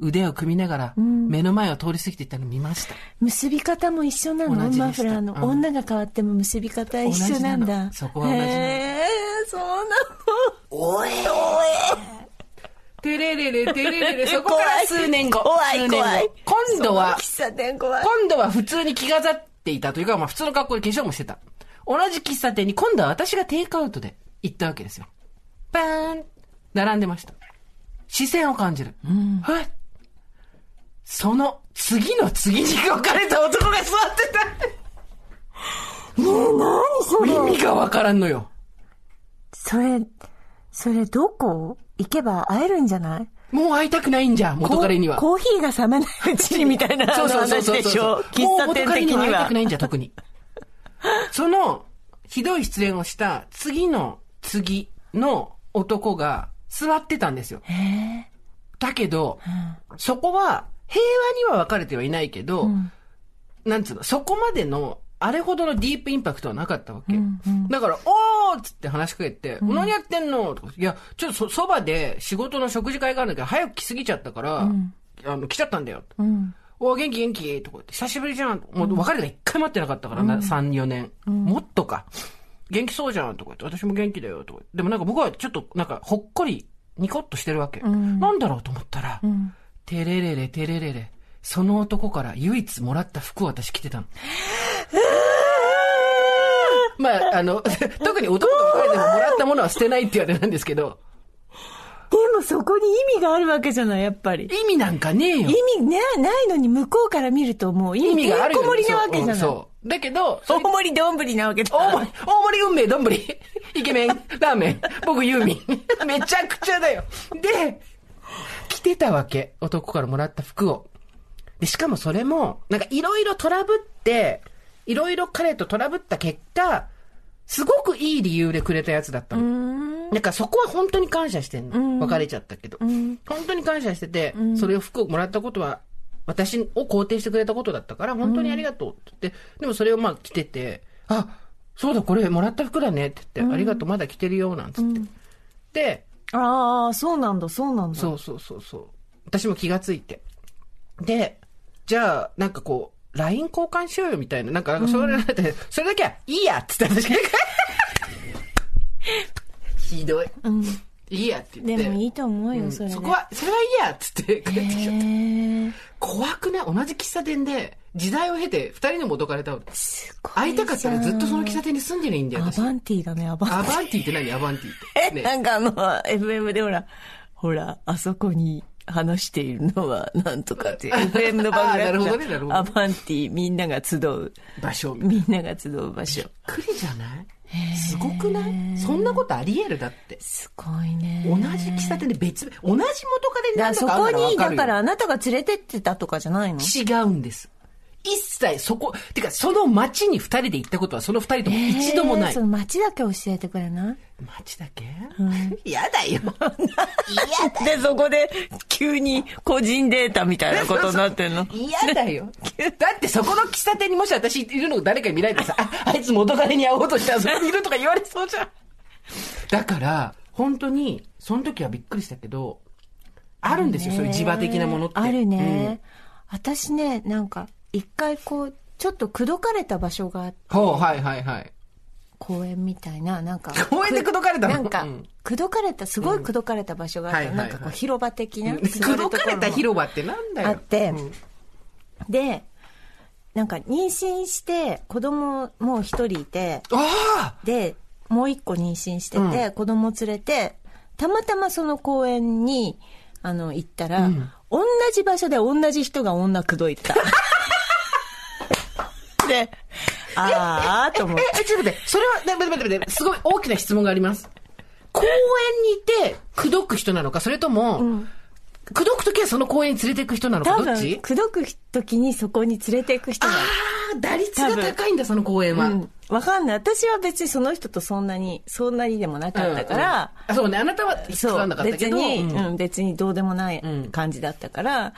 [0.00, 2.94] 腕を組みながら、目の前を通り過ぎていったのを見ました。
[3.20, 4.70] 結び方も一緒なの？
[4.70, 5.42] マフラーの、うん。
[5.42, 7.92] 女が変わっても結び方一緒なんだ。
[7.92, 8.52] そこは同じなの。
[9.46, 9.84] そうなの。
[10.70, 11.10] おえ
[13.02, 15.40] てれれれ、てれれれ、 そこから数年後。
[15.40, 17.16] 怖い怖い今度は。
[17.38, 21.38] 今度は普通に着飾っていたというか、まあ普通の格好で化粧もしてた。
[21.86, 25.06] 同じ喫茶店に今度は私がテイクアウトで行ったわけですよ。
[25.72, 26.24] パーン
[26.74, 27.32] 並んでました。
[28.08, 28.94] 視線を感じる。
[29.42, 29.68] はい。
[31.04, 33.82] その次の次に別れた男が座っ
[34.16, 34.28] て
[36.22, 37.24] ねえ、何そた。
[37.26, 37.32] れ？
[37.32, 38.50] 意味がわからんのよ。
[39.54, 40.00] それ、
[40.70, 41.78] それどこ？
[41.98, 43.28] 行けば会えるんじゃない？
[43.50, 45.16] もう会いたくないんじゃ、元彼には。
[45.16, 48.02] コーヒーが冷めないうちにみたいなそうそうそうそう話でしょ？
[48.02, 48.24] そう。
[48.32, 49.54] 喫茶店的にもう元彼には会いたはく。
[49.54, 50.12] ないんじゃ、特に。
[51.32, 51.84] その、
[52.26, 57.62] ひどい失恋をした次の次の男が座ってたんですよ。
[58.78, 59.40] だけど、
[59.96, 61.02] そこは平
[61.48, 62.68] 和には別れてはいないけど、
[63.64, 67.18] なんつうの、そこまでの、あれほどのディープインパクトはなかったわけ。
[67.68, 70.54] だから、おーっつって話しかけて、何やってんの？
[70.54, 74.70] とか、いや、ちょっとそ、そばで仕事の食事会があるんだけど、早く来すぎちゃったから、
[75.24, 76.04] あの、来ちゃったんだよ。
[76.18, 76.54] うん。
[76.80, 78.62] お元気元気とか言って、久しぶりじゃん。
[78.72, 81.10] もう別れが一回待ってなかったからな、3、4年。
[81.26, 82.06] もっとか。
[82.70, 84.60] 元気そうじゃんとか言って、私も元気だよとか。
[84.74, 87.80] でもなんか僕はちょっとなんかほっこり、ニコッとしてるわけ。
[87.80, 89.20] なんだろうと思ったら、
[89.86, 91.10] てれれれてれれれ。
[91.42, 94.04] その男から唯一もらった服を私着てたの。
[96.98, 97.62] まあ、あの、
[98.04, 100.98] 特に男と別れてももらったものは捨てないって言われなんですけど、
[102.10, 104.46] でもそこに意味があるわけじゃない、やっぱり。
[104.46, 105.36] 意味なんかねえよ。
[105.50, 109.36] 意味ね、ないのに向こうから見るともう意意味味があるよ、てんこ盛りなわけじゃない。
[109.36, 109.88] そうそう。
[109.88, 111.76] だけど、大盛りどんぶりなわけだ。
[111.76, 113.38] 大盛り、大盛り運命どんぶり。
[113.74, 114.08] イケメン、
[114.40, 116.06] ラーメン、僕ユーミン。
[116.06, 117.04] めちゃくちゃだよ。
[117.40, 117.78] で、
[118.68, 119.54] 着てたわけ。
[119.60, 120.86] 男からもらった服を。
[121.60, 124.42] で、しかもそれも、なんかいろいろトラブって、
[124.86, 126.86] いろいろ彼とトラブった結果、
[127.46, 129.42] すごくいい理由でくれたやつだったの。
[130.10, 132.00] なんかそこは本当に感謝してんの。
[132.06, 132.78] 別れちゃったけど。
[132.78, 135.80] 本当に感謝してて、それを服をもらったことは、
[136.26, 141.26] 私を肯定してくれたことだったから、本当にありがとうって言って、でもそれをまあ着てて、あ、
[141.74, 145.00] そうだ、これもらった服だねって言って、ありがとう、まだ着てるよ、なんつって。
[145.72, 147.98] で、ああ、そうなんだ、そうなんだ。
[147.98, 148.86] そうそうそうそう。
[149.26, 150.20] 私も気がついて。
[151.00, 151.40] で、
[151.88, 154.52] じゃあ、なんかこう、LINE 交換しようよみたいな。
[154.52, 157.16] なんか、なんかそれだって、それだけはいいやっつって私が。
[159.78, 160.26] ひどい。
[160.44, 160.62] うん。
[161.10, 161.84] いいやって言って。
[161.84, 162.94] でもいいと思うよ、うんそれで。
[162.94, 165.78] そこは、それはいいやっつって帰ってきちゃった。
[165.98, 166.66] 怖くない？
[166.66, 170.34] 同じ喫茶店で、時代を経て二人の元彼とすごい。
[170.34, 172.58] 会いたかったらずっとその喫茶店に住んでりゃいいんだよ、私。
[172.58, 173.58] アバンティだね、アバンティ。
[173.58, 174.32] アバンティって何？
[174.32, 175.14] アバンティって。
[175.14, 176.84] ね なんかあの、FM でほら、
[177.34, 184.94] ほら、あそこに話しているのはなんとかっていう、FM の番組あーなるほどねやなるほどアバンティ、みんなが集う、場所。
[184.94, 186.22] みんなが集う場所。
[186.22, 187.26] びっくりじゃない？
[187.76, 188.78] すごくない？
[188.78, 189.78] そんなことあり得る？
[189.78, 190.18] だって。
[190.20, 191.24] すごいね。
[191.26, 192.82] 同じ喫茶店で別、同じ元
[193.32, 196.60] 彼にだからそ何とかあるこに、だからあなたが連れてってたとかじゃないの？
[196.60, 197.48] 違うんです。
[198.14, 202.30] 一切そこ、てかその街に二人で行ったことはその二人とも一度もない。
[202.30, 203.96] えーその街だけ教えてくれない？
[204.36, 204.84] 街だけ？
[205.64, 206.20] 嫌、だよ。
[207.64, 208.30] で、そこで
[208.68, 211.46] 急に個人データみたいなことになってんの？
[211.52, 212.30] 嫌だよ。
[212.78, 218.48] だってそこの喫茶店にもし私いるの誰かに見られてさ、あ、あいつ元彼に会おうとしてあそこにいるとか言われそうじゃん。
[219.50, 222.60] だから、本当に、その時はびっくりしたけど、
[223.40, 224.94] あるんですよ、そういう磁場的なものって。
[224.98, 225.80] あるね。
[226.28, 230.60] 私ね、なんか、一回こう、ちょっと口説かれた場所があって、うん。
[230.60, 231.52] ほう、はいはいはい。
[232.18, 233.52] 公園みたいな、なんか。
[233.70, 234.54] 公園で口説かれたの？
[234.54, 238.54] なんかうん、口説かれた、すごい口説かれた場所があって、うんはいはいはいなんかこう、広場的な。
[238.54, 240.48] 口説かれた広場ってなんだよ。
[240.48, 241.12] あってうん
[242.08, 242.44] で、
[243.34, 247.76] なんか妊娠して、子供もう一人いて、あで、
[248.08, 250.56] もう一個妊娠してて、子供連れて、
[250.96, 252.78] たまたまその公園に、
[253.22, 254.08] あの、行ったら、
[254.50, 254.64] 同
[254.94, 256.94] じ場所で同じ人が女口説いてた。
[259.28, 259.50] で、
[260.16, 261.24] あーと思って。
[261.40, 264.28] え、ちょっと待って、それは、ね待って待って待って、すごい大きな質問があります。
[264.92, 265.10] 公園
[265.62, 268.02] にいて、口説く人なのか、それとも、
[268.74, 270.98] 口説くときはその公園に連れて行く人なのか、どっち？
[270.98, 273.32] 口説く時にそこに連れて行く人が。
[273.32, 275.66] ああ、打率が高いんだ、その公園は。
[275.66, 275.90] うん。
[276.08, 276.56] わかんない。
[276.56, 281.36] 私は別にその人とそんなに、そんなにでもなかったから、あそうね、あなたはそう。
[281.36, 281.96] かんなかったけど。
[281.96, 282.46] 別に、うん。
[282.46, 283.62] うん、別にどうでもない
[283.92, 284.94] 感じだったから、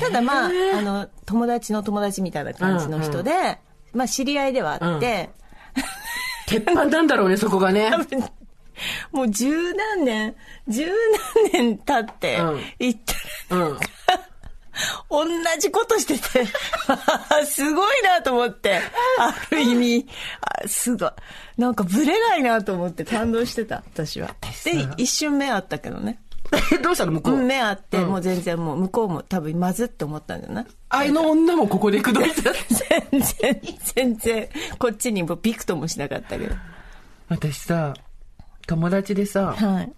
[0.00, 3.58] ただまあ、あの、友達の友達みたいな感じの人で、
[3.94, 5.30] まあ知り合いではあって、
[6.46, 7.90] 鉄板なんだろうね、そこがね。
[9.12, 10.34] もう十何年、
[10.68, 10.86] 十
[11.52, 13.00] 何年経ってうん、行っ
[13.48, 13.78] たら、うん。
[15.08, 15.26] 同
[15.60, 16.46] じことしてて、
[17.46, 18.80] すごいなと思って、
[19.18, 20.06] ある意味、
[20.64, 21.10] あすごい。
[21.56, 24.34] なんかブレないなと思って感動してた、私は。
[24.64, 26.18] で、一瞬目あったけどね。
[26.82, 27.34] どうしたの向こう？
[27.34, 32.52] うん、目あって、もう全然もう向こうも多分まずって思ったんじゃないあの女もここで口説いた？
[33.10, 33.60] 全然、
[33.94, 36.54] 全然、こっちにもビクともしなかったけど。
[37.28, 37.94] 私さ、
[38.66, 39.92] 友達でさ、はい。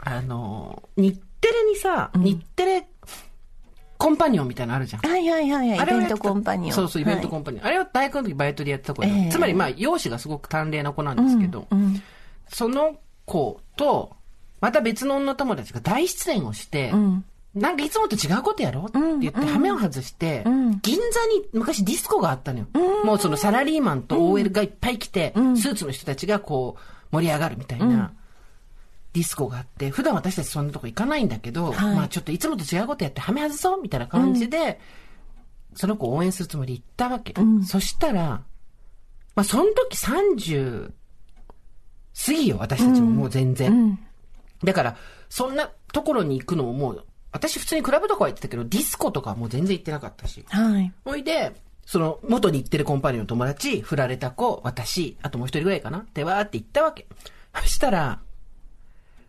[0.00, 2.88] あの、日テレにさ、日テレ
[3.98, 5.02] コンパニオンみたいなのあるじゃん。
[5.02, 5.78] はいはいはいはい。
[5.80, 6.72] イベントコンパニオン。
[6.72, 7.66] そうそう、イベントコンンパニオン。
[7.66, 12.02] あれを大学の時バイトでやってた子で、ええつまりまあ、容姿がすごく淡麗な子なんですけど、うん。
[12.48, 14.16] その子と、
[14.62, 17.24] また別の女友達が大出演をして、うん。
[17.54, 18.82] なんかいつもと違うことやろ？
[18.82, 20.78] うって言って、羽目を外して、ん。
[20.80, 22.66] 銀座に昔ディスコがあったのよ。
[23.04, 28.12] もうそのサラリーマンと OL がいっぱい来て、スーツの人たちがこう盛り上がるみたいな、
[29.12, 31.96] ディスコがあって、普段私たちそんなとこ行かないんだけど、はい。
[31.96, 34.80] まあちょっといつもと違うことやって羽目外そうみたいな感じで、
[35.74, 37.34] その子を応援するつもりで行ったわけ。
[37.66, 38.22] そしたら、
[39.34, 40.92] まあその時30
[42.24, 43.98] 過ぎよ、私たちももう全然。
[44.64, 44.96] だから、
[45.28, 50.44] そんなところに行くのももう、私普通にクラブとかは行ってたけど、ディスコとかはもう全然行ってなかったし。
[50.48, 50.92] はい。
[51.04, 51.52] ほいで、
[51.86, 57.06] その、元に行ってるコンパニオンの友達、振られた子、私、あともう一人ぐらいかなってわーって行ったわけ。
[57.54, 58.20] そしたら、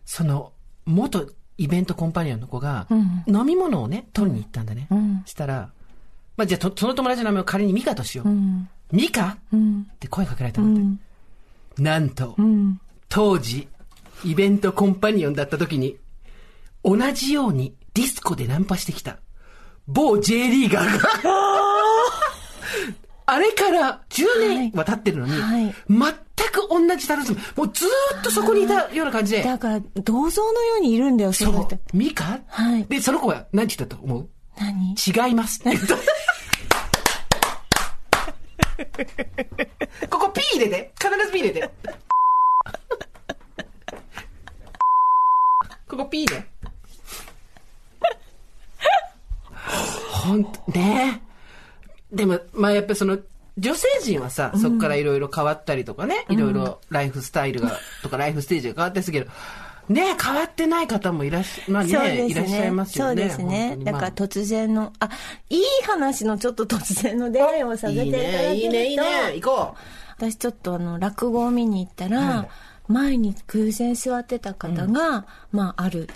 [0.04, 0.52] その、
[0.84, 2.86] 元イベントコンパニオンの子が、
[3.26, 4.88] 飲み物をね、取りに行ったんだね。
[5.24, 5.70] したら、
[6.36, 8.28] まあ、じゃあと、その友達の名前を仮にミカとしよう。
[8.94, 9.38] ミカ？
[9.52, 9.88] うん。
[9.92, 10.96] って声かけられたんだっ
[11.76, 11.82] て。
[11.82, 12.80] なんと、うん。
[13.08, 13.68] 当時、
[14.24, 15.98] イベントコンパニオンだった時に、
[16.84, 19.18] 同じようにディスコでナンパしてきた、
[19.86, 21.08] 某 J リーガーが、
[23.26, 25.74] あれから10年は経ってるのに、はい。
[25.88, 27.36] 全く同じ楽しみ。
[27.56, 32.40] もうずーっとそこにいたような感じで、だから、銅像のようにいるんだよ、そそうミカ？
[32.48, 32.84] はい。
[32.84, 34.28] で、その子は何て言ったと思う？
[34.58, 34.94] 何？
[34.94, 35.60] 違います。
[35.60, 35.96] って言った。
[40.10, 40.92] ここ P 入れて。
[41.00, 41.70] 必ず P 入れて。
[45.96, 46.42] ここ P で。
[50.10, 51.22] ほんと、ね
[52.12, 53.18] でも、まあやっぱりその、
[53.56, 59.30] 女性陣はさ、そこからいろいろ変わったりとかね、いろいろライフスタイルが、 とかライフステージが変わったりするけど、
[59.88, 63.22] ね変わってない方もいらっしゃ、まあね、そうですいらっしゃいますよね。
[63.22, 65.10] そうですねだまあから突然の、あ、
[65.50, 68.54] いい話のちょっと突然の出会いをさせていただけると。
[68.54, 69.04] いいね、いいね、いいね。
[69.40, 69.74] 行こ
[70.16, 72.48] 私ちょっとあの、落語を見に行ったら、
[72.88, 76.08] 前に偶然座ってた方が、まあ、ある、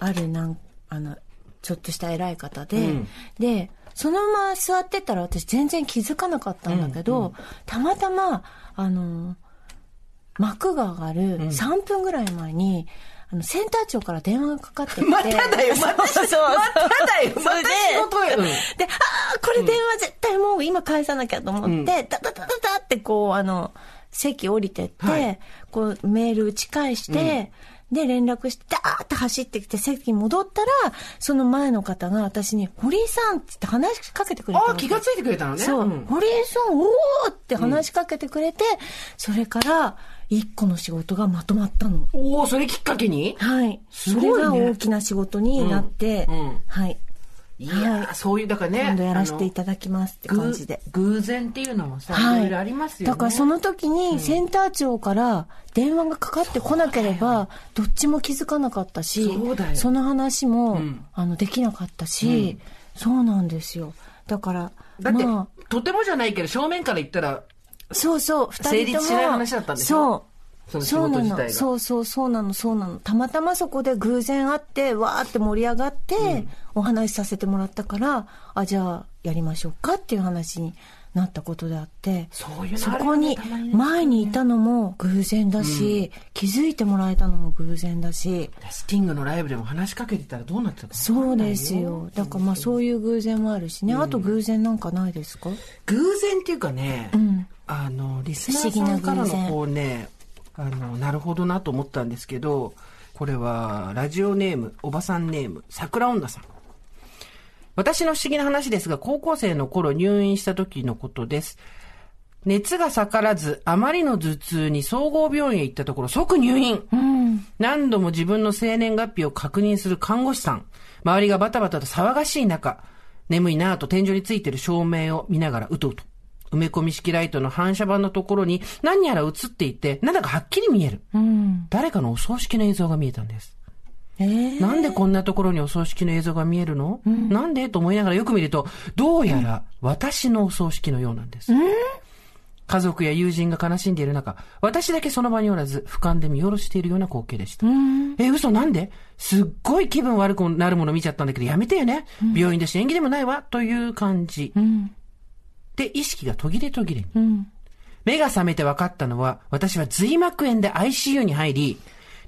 [0.00, 0.58] あるなん、
[0.88, 1.16] あの、
[1.62, 3.08] ちょっとした偉い方で、うん。
[3.38, 7.32] で、そのまま座ってたら私全然気づかなかったんだけど、
[7.64, 8.42] たまたま、
[8.74, 9.36] あの、
[10.38, 12.88] 幕が上がる3分ぐらい前に、
[13.30, 15.04] あの、センター長から電話がかかってきて。
[15.04, 16.40] まただよまたそうそう。
[16.42, 18.36] まただよまた仕事よ。
[18.38, 18.44] うん。
[18.44, 18.50] で、
[18.84, 18.88] あ
[19.36, 22.46] あ、これ電話絶対もう今返さなきゃと思って、ダダダダダ
[22.82, 23.72] ってこう、あの、
[24.14, 25.38] 席降りてって、はい。
[25.70, 27.52] こう、メール打ち返して、
[27.92, 30.68] で、連絡して、ダーって走ってきて席に戻ったら、
[31.18, 35.62] その前の方が私に、堀井さんって話しかけてくれたああ、気がついてくれたのね。
[35.62, 36.06] そう、ん。
[36.06, 36.86] 堀井さん、おー
[37.30, 38.64] って話しかけてくれて、
[39.16, 39.96] それから、
[40.30, 42.08] 一個の仕事がまとまったの。
[42.12, 43.36] おお、それきっかけに？
[43.38, 43.80] はい。
[43.90, 44.58] そすごいね。
[44.58, 46.34] れが大きな仕事になって、うん。
[46.34, 46.60] うん。
[46.66, 46.98] はい。
[47.56, 48.80] いやそういう、だからね。
[48.88, 50.80] 今度やらせていただきますって感じで。
[50.92, 53.12] 偶偶然っていうのもさ、はいいろいろありますよね。
[53.12, 59.30] だからその時にセンター長から電話がかかってこなければ、どっちも気づかなかったし、
[59.74, 62.58] その話も、んあの、できなかったし、
[62.96, 63.94] そうなんですよ。
[64.26, 68.70] だから、だって、まとてもじゃないけど、正面から言ったら、あ、そうそう、二人とも。
[68.72, 69.96] 成立しない話だったんでしょ？
[69.96, 70.22] そう。
[70.68, 71.14] その仕そうなの。
[71.14, 71.52] 事自体が。
[71.52, 72.98] そうそう、そうなの、そうなの。
[72.98, 80.74] たまたまそこで偶然会って、わーって盛り上がって、お話しさせてもらったから、あ、じゃあ、やりましょうかっていう話に
[81.14, 83.38] なったことであって、そういうのそこに
[83.72, 92.10] 前にいたのも偶然だし、気づいてもらえたのも偶然だし、スティングのライブでも話しかけてたらどうなってたかそうですよ。
[92.14, 93.94] だからまあそういう偶然もあるしね。
[93.94, 95.50] あと偶然なんかないですか？
[95.86, 100.08] 偶然っていうかね、んあの、リスナーさからのこうね、
[100.56, 102.74] あの、なるほどなと思ったんですけど、
[103.14, 106.44] これは、ラジオネーム、おばさんネーム、桜女さん。
[107.76, 111.58] 私の不思議な話ですが、高校生の頃入院した時のことです。
[112.44, 116.82] 熱が下がらず、あまりの頭痛に総合病院へ行ったところ即入院。
[116.92, 117.46] うん。
[117.58, 120.66] 何度も自分の生年月日を確認する看護師さん。
[121.04, 122.82] 周りがバタバタと騒がしい中、
[123.28, 126.04] 眠いなぁと天井についてる照明を見ながらうとうと。
[126.54, 131.02] 埋め込み式ライトの反射板のところに何やら映っていて、なんだかはっきり見える。
[131.12, 131.66] うん。
[131.70, 133.56] 誰かのお葬式の映像が見えたんです。
[134.18, 137.68] えー、なんでこんなところにお葬式の映像が見えるの、なんで？
[137.68, 141.52] と思いながらよく見ると、どうやら私のお葬式のようなんです。
[142.66, 147.66] 家族や友人が悲しんでいる中、私だけその場におらず、俯瞰で見下ろしているような光景でした。
[148.18, 148.92] え、嘘なんで？
[149.18, 152.06] すっごい気分悪くなるもの見ちゃったんだけど、やめてよね。
[152.34, 154.52] 病院だし演技でもないわ、という感じ。
[155.78, 155.84] うん。
[155.84, 157.06] で、意識が途切れ途切れに。
[157.14, 157.46] うん。
[158.04, 161.78] 目が覚めて分かったのは、私は髄膜炎で ICU に入り、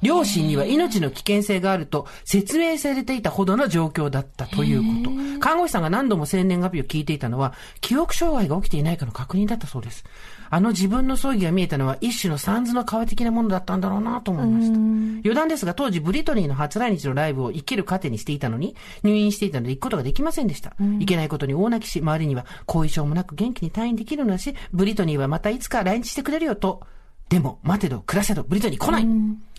[0.02, 5.40] 両親には命の危険性があると説明されていたほどの状況だったということ。
[5.40, 10.04] 看護師さんが何度も生年月日を聞いていたのは、記憶障害が起きていないかの確認だったそうです。
[10.50, 14.76] あの自分の葬儀が見えたのは一種のサンズの皮的なものだったんだろうなと思いました。
[14.76, 20.74] 余談ですが、当時ブリトニーの初来日のライブを生きる糧にしていたのに、入院していたので行くことができませんでした。
[21.00, 26.82] いけないことに大泣きし、周りには後遺症もなく元気に退院できるのだし、ブリトニーはまたいつか来日してくれるよと、
[27.28, 29.04] でも、待てど、暮らせど、ブリトニー来ない、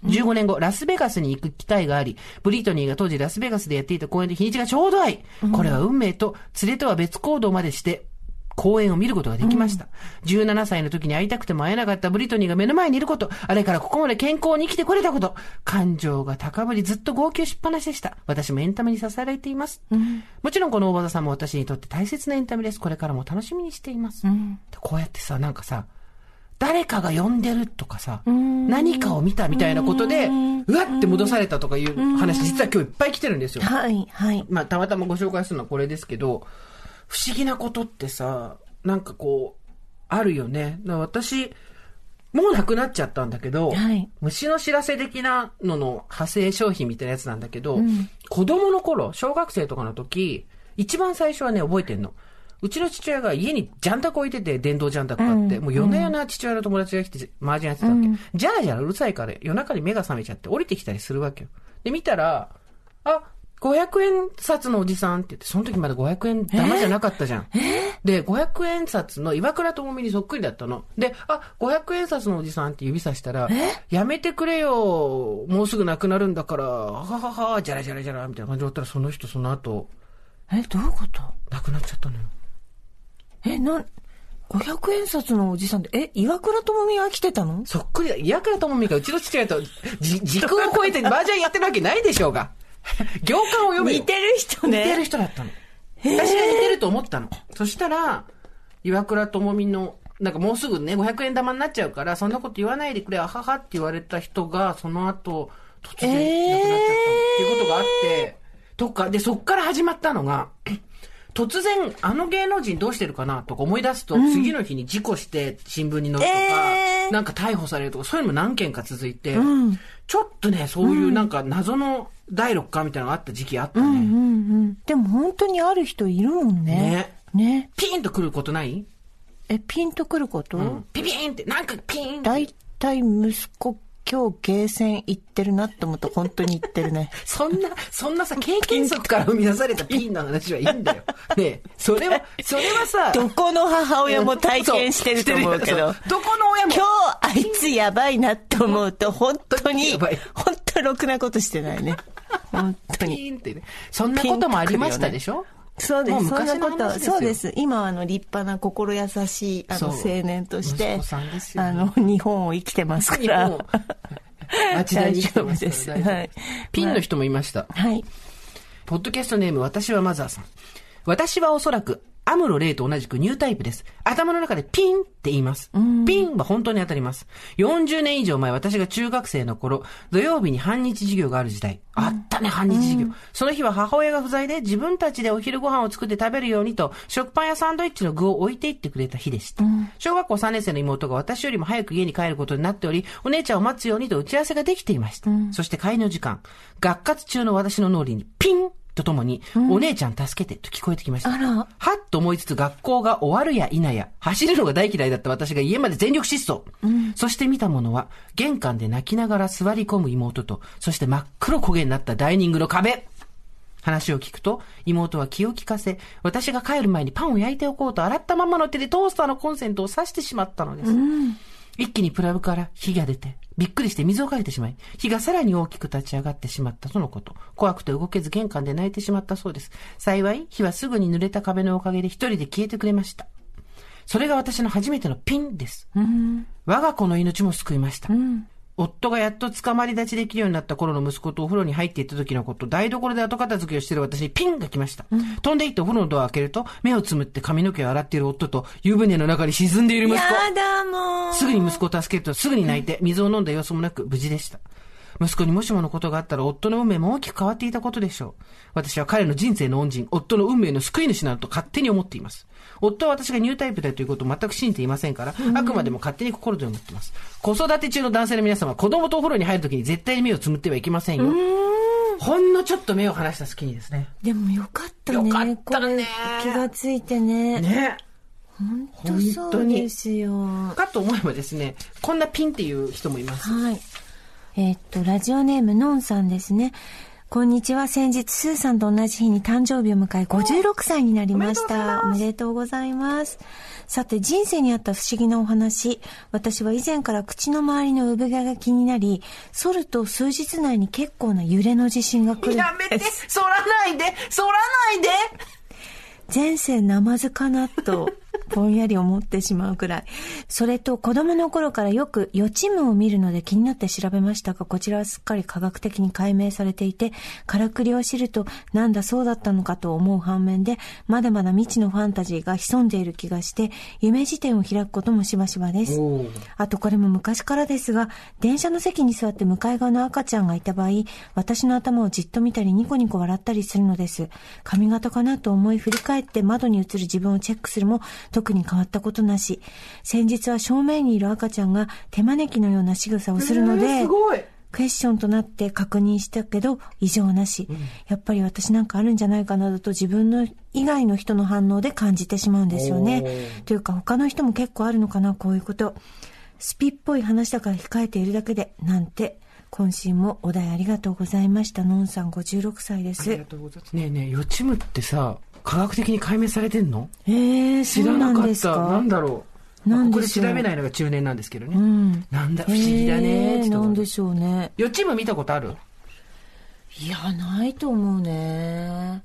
[0.06, 8.06] !15 年後、ラスベガスに行く機会があり、ブリトニーが当時ラスベガスでやっていた公演で日にちがちょうど合い、これは運命と、連れとは別行動までして、
[8.58, 9.88] 公演を見ることができました。
[10.26, 18.18] 17歳の時に会いたくても会えなかったブリトニーが目の前にいること、あれからここまで健康に生きてこれたこと、感情が高ぶりずっと号泣しっぱなしでした。
[18.26, 19.84] 私もエンタメに支えられています。
[20.42, 22.80] もちろんこの大場さんも私にとって大切なエンタメです。
[22.80, 24.26] これからも楽しみにしています。
[24.82, 25.86] こうやってさ、なんかさ、
[26.58, 30.28] 誰かが呼んでるとかさ、何かを見たみたいなことで、
[30.66, 33.64] うわって戻されたとかいう話、実は今日いっぱい来てるんですよ。
[33.64, 34.44] はい、はい。
[34.50, 36.48] まあ、たまたまご紹介するのはこれですけど、
[37.08, 39.72] 不思議なことってさ、なんかこう、
[40.10, 40.80] あるよね。
[40.86, 41.52] 私、
[42.34, 47.80] もうなくなっちゃったんだけど、はい虫の知らせ的なのの派生商品みたいなやつなんだけど、
[48.30, 52.14] 子供の頃、小学生とかの時、一番最初はね、覚えてんの。
[52.62, 58.08] うちの父親が家にジャンタク置いてて、電動ジャンタク買って、もう夜な夜な父親の友達が来て、麻雀やってたわけ。
[58.36, 61.50] じゃらじゃらうるさいから、夜中に目が覚めちゃって降りてきたりするわけよ。
[61.84, 62.50] で、見たら、
[63.04, 63.24] あ、
[63.60, 67.48] 500円札のおじさんって言って、その時まだ500円玉じゃなかったじゃん。
[68.04, 70.86] で、500円札の岩倉智美にそっくりだったの。
[70.98, 73.50] で、あ、500円札のおじさんって指さしたら、
[73.90, 79.90] やめてくれよ、もうすぐなくなるんだから、はははは、じゃらじゃらじゃら、みたいな感じだったら、その人その後、
[80.52, 81.22] え、どういうこと？
[81.50, 82.22] 亡くなっちゃったのよ。
[83.44, 83.86] え、なん、
[84.50, 87.66] 500円札のおじさんって、え、岩倉智美が来てたの？
[87.66, 88.16] そっくりだ。
[88.16, 89.60] 岩倉智美がうちの父親と、
[90.00, 92.52] じ、時空を超えて麻雀やってるわけないでしょうが。
[93.24, 94.00] 行間を読めよ。
[94.00, 94.86] 似てる人ね。
[94.86, 95.50] 似てる人だったの。
[96.04, 97.30] 私が似てると思ったの。
[97.56, 98.26] そしたら、
[98.84, 105.52] 岩倉智美の、なんかもうすぐね、500円玉になっちゃうから、そんなこと言わないでくれ、あははって言われた人が、その後、
[105.84, 108.38] 突然亡くなっちゃったの、っていうことがあって、
[108.78, 110.50] とか、で、そっから始まったのが、
[111.34, 119.38] 突然、あの芸能人どうしてるかなとか思い出すと、次の日に事故して新聞に載るとか、えーなんか逮捕されるとか、そういうのも何件か続いて、
[120.08, 123.88] ちょっとね、そういうなんか謎の第六感みたいなのがあった時期あったね。
[123.88, 124.04] うんうんう
[124.70, 124.78] ん。
[124.86, 127.14] でも本当にある人いるもんね。
[127.34, 127.70] ね。
[127.78, 128.86] ピーンと来ることない？
[129.50, 132.22] え、ピンとくること、うんピピーンって、なんかピーンって。
[132.22, 132.48] 大
[132.80, 133.80] 体息子
[134.10, 137.10] 今日ゲーセン行ってるなって思うと本当に行ってるね。
[137.26, 141.04] そんな、そんなさ、経験則から生み出されたピンの話はいいんだよ。
[141.36, 145.94] ねえそれは、それはさ、どこの母親も体験してると思うけど。
[146.08, 146.74] どこの親も。
[146.74, 150.10] 今日あいつやばいなって思うと本当に本
[150.66, 151.98] 当ろくなことしてないね。
[152.52, 153.16] 本当に。
[153.18, 153.62] ピンってね。
[153.92, 155.46] そんなこともありましたでしょ？
[155.78, 156.28] そうです。
[156.28, 157.54] そんな昔のこと、そうです。
[157.56, 161.04] 今はあの立派な心優しいあの青年としてね
[161.56, 163.58] あの日本を生きてますから。
[164.76, 166.30] 町田 に生きてますですはい
[166.72, 167.68] ピンの人もいました。
[167.70, 168.04] はい。
[168.86, 170.46] ポッドキャストネーム、私はマザーさん。
[171.06, 173.86] 私はおそらく、アムロレイと同じくニュータイプです。
[174.04, 175.72] 頭の中でピンって言います。
[176.06, 177.26] ピンは本当に当たります。
[177.58, 181.80] 40年以上前、私が中学生の頃、土曜日に半日授業がある時代。
[181.94, 183.08] あったね、半日授業。
[183.32, 189.64] その日は母親が不在で自分たちでお昼ご飯を作って食べるようにと、食パンやサンドイッチの具を置いていってくれた日でした。
[189.98, 195.32] 小学校3年生の妹が私よりも早く家に帰ることになっており、お姉ちゃんを待つようにと打ち合わせができていました。
[195.54, 196.42] そして帰りの時間、
[196.82, 201.30] 学活中の私の脳裏にピンとともに、お姉ちゃん助けてと聞こえてきました。
[201.30, 206.64] はっと思いつつ学校が終わるや否や、走るのが大嫌いだった私が家まで全力疾走。
[207.16, 213.08] そして見たものは、玄関で泣きながら座り込む妹と、そして真っ黒焦げになったダイニングの壁。
[213.84, 220.92] 話を聞くと、妹は気を利かせ、私が帰る前にパンを焼いておこうと洗ったままの手でトースターのコンセントを挿してしまったのです。
[221.78, 227.36] 一気にプラグから火が出て、びっくりして水をかけてしまい、火がさらに大きく立ち上がってしまったとのこと。
[227.56, 229.72] 怖くて動けず玄関で泣いてしまったそうです。
[229.98, 233.28] 幸い、火はすぐに濡れた壁のおかげで一人で消えてくれました。
[234.06, 235.88] それが私の初めてのピンです。
[236.66, 238.10] 我が子の命も救いました。
[238.78, 245.06] 夫がやっと捕まり立ちできるようになった頃の息子とお風呂に入っていった時のこと、台所で後片付けをしている私にピンが来ました。
[245.42, 250.24] 飛んでいってお風呂のドアを開けると、目をつむって髪の毛を洗っている夫と、湯船の中に沈んでいる息子。
[250.24, 251.34] やだもう。
[251.34, 254.60] すぐに息子を助けるとすぐに泣いて、水を飲んだ様子もなく無事でした。
[255.20, 258.44] 息子にもしものことがあったら夫の運命も大きく変わっていたことでしょう。
[258.74, 262.48] 私は彼の人生の恩人、夫の運命の救い主などと勝手に思っています。
[262.82, 267.14] 夫は私がニュータイプだということを全く信じていませんから、あくまでも勝手に心で思っています。
[267.42, 271.34] 子育て中の男性の皆様は子供とお風呂に入るときに絶対に目をつむってはいけませんよ。
[272.20, 274.08] ほんのちょっと目を離した隙にですね。
[274.24, 275.30] でもよかったね。
[275.30, 276.08] よかったね
[276.42, 277.62] 気がついてね。
[277.62, 277.98] ね。
[278.58, 280.74] 本当そうですよ。
[280.76, 283.52] かと思えばですね、こんなピンっていう人もいます。
[283.52, 283.80] はい。
[284.60, 286.74] えーっと、ラジオネームのんさんですね。
[287.30, 287.88] こんにちは。
[287.88, 292.02] 先日、スーさんと同じ日に誕生日を迎え、56歳になりました。
[292.06, 293.38] おめでとうございます。
[293.86, 296.00] さて、人生にあった不思議なお話。
[296.32, 299.22] 私は以前から口の周りの産毛が気になり、
[299.54, 302.58] 反ると数日内に結構な揺れの地震が来るんです。
[302.58, 304.06] やめて反らないで
[304.36, 305.10] 反らないで
[306.34, 308.10] 前世ナマズかなと、
[308.50, 310.04] ぼんやり思ってしまうくらい。
[310.48, 317.12] それと子供の頃からよく予知夢を見るので気になって調べましたが、こちらはすっかり科学的に解明されていて、
[317.46, 320.78] からくりを知ると、なんだそうだったのかと思う反面で、
[321.08, 323.72] まだまだ未知のファンタジーが潜んでいる気がして、
[324.02, 326.00] 夢辞典を開くこともしばしばです。
[326.58, 330.90] あとこれも昔からですが、電車の席に座って向かい側の赤ちゃんがいた場合、
[331.36, 334.30] 私の頭をじっと見たりニコニコ笑ったりするのです。
[334.64, 338.02] 髪型かなと思い振り返って窓に映る自分をチェックするも
[338.38, 339.60] 特に変わったことなし。
[340.04, 347.68] 先日は正面にいる赤ちゃんが手招きのような仕草をするのえーで、すごいクエスチョンとなって確認したけど異常なし、
[348.08, 353.24] やっぱり私なんかあるんじゃないかなどと自分の以外の人の反応で感じてしまうんですよね。
[353.66, 355.96] というか他の人も結構あるのかなこういうこと。
[356.60, 363.94] スピっぽい話だから控えているだけでなんて今週もお題ありがとうございましたのんさん56歳ですありがとうございます。
[363.94, 367.10] ねえねえ、予知夢ってさ、科学的に解明されてんの？
[367.28, 368.78] えー、知らなんかった。
[368.78, 369.44] なんだろ
[369.86, 369.90] う。
[369.90, 371.76] なんこれ調べないのが中年なんですけどね。
[371.76, 373.58] うんなんだ、不思議だね。
[373.58, 375.76] えー、なんでしょうね予知夢見たことある？
[377.02, 379.22] いやないと思うね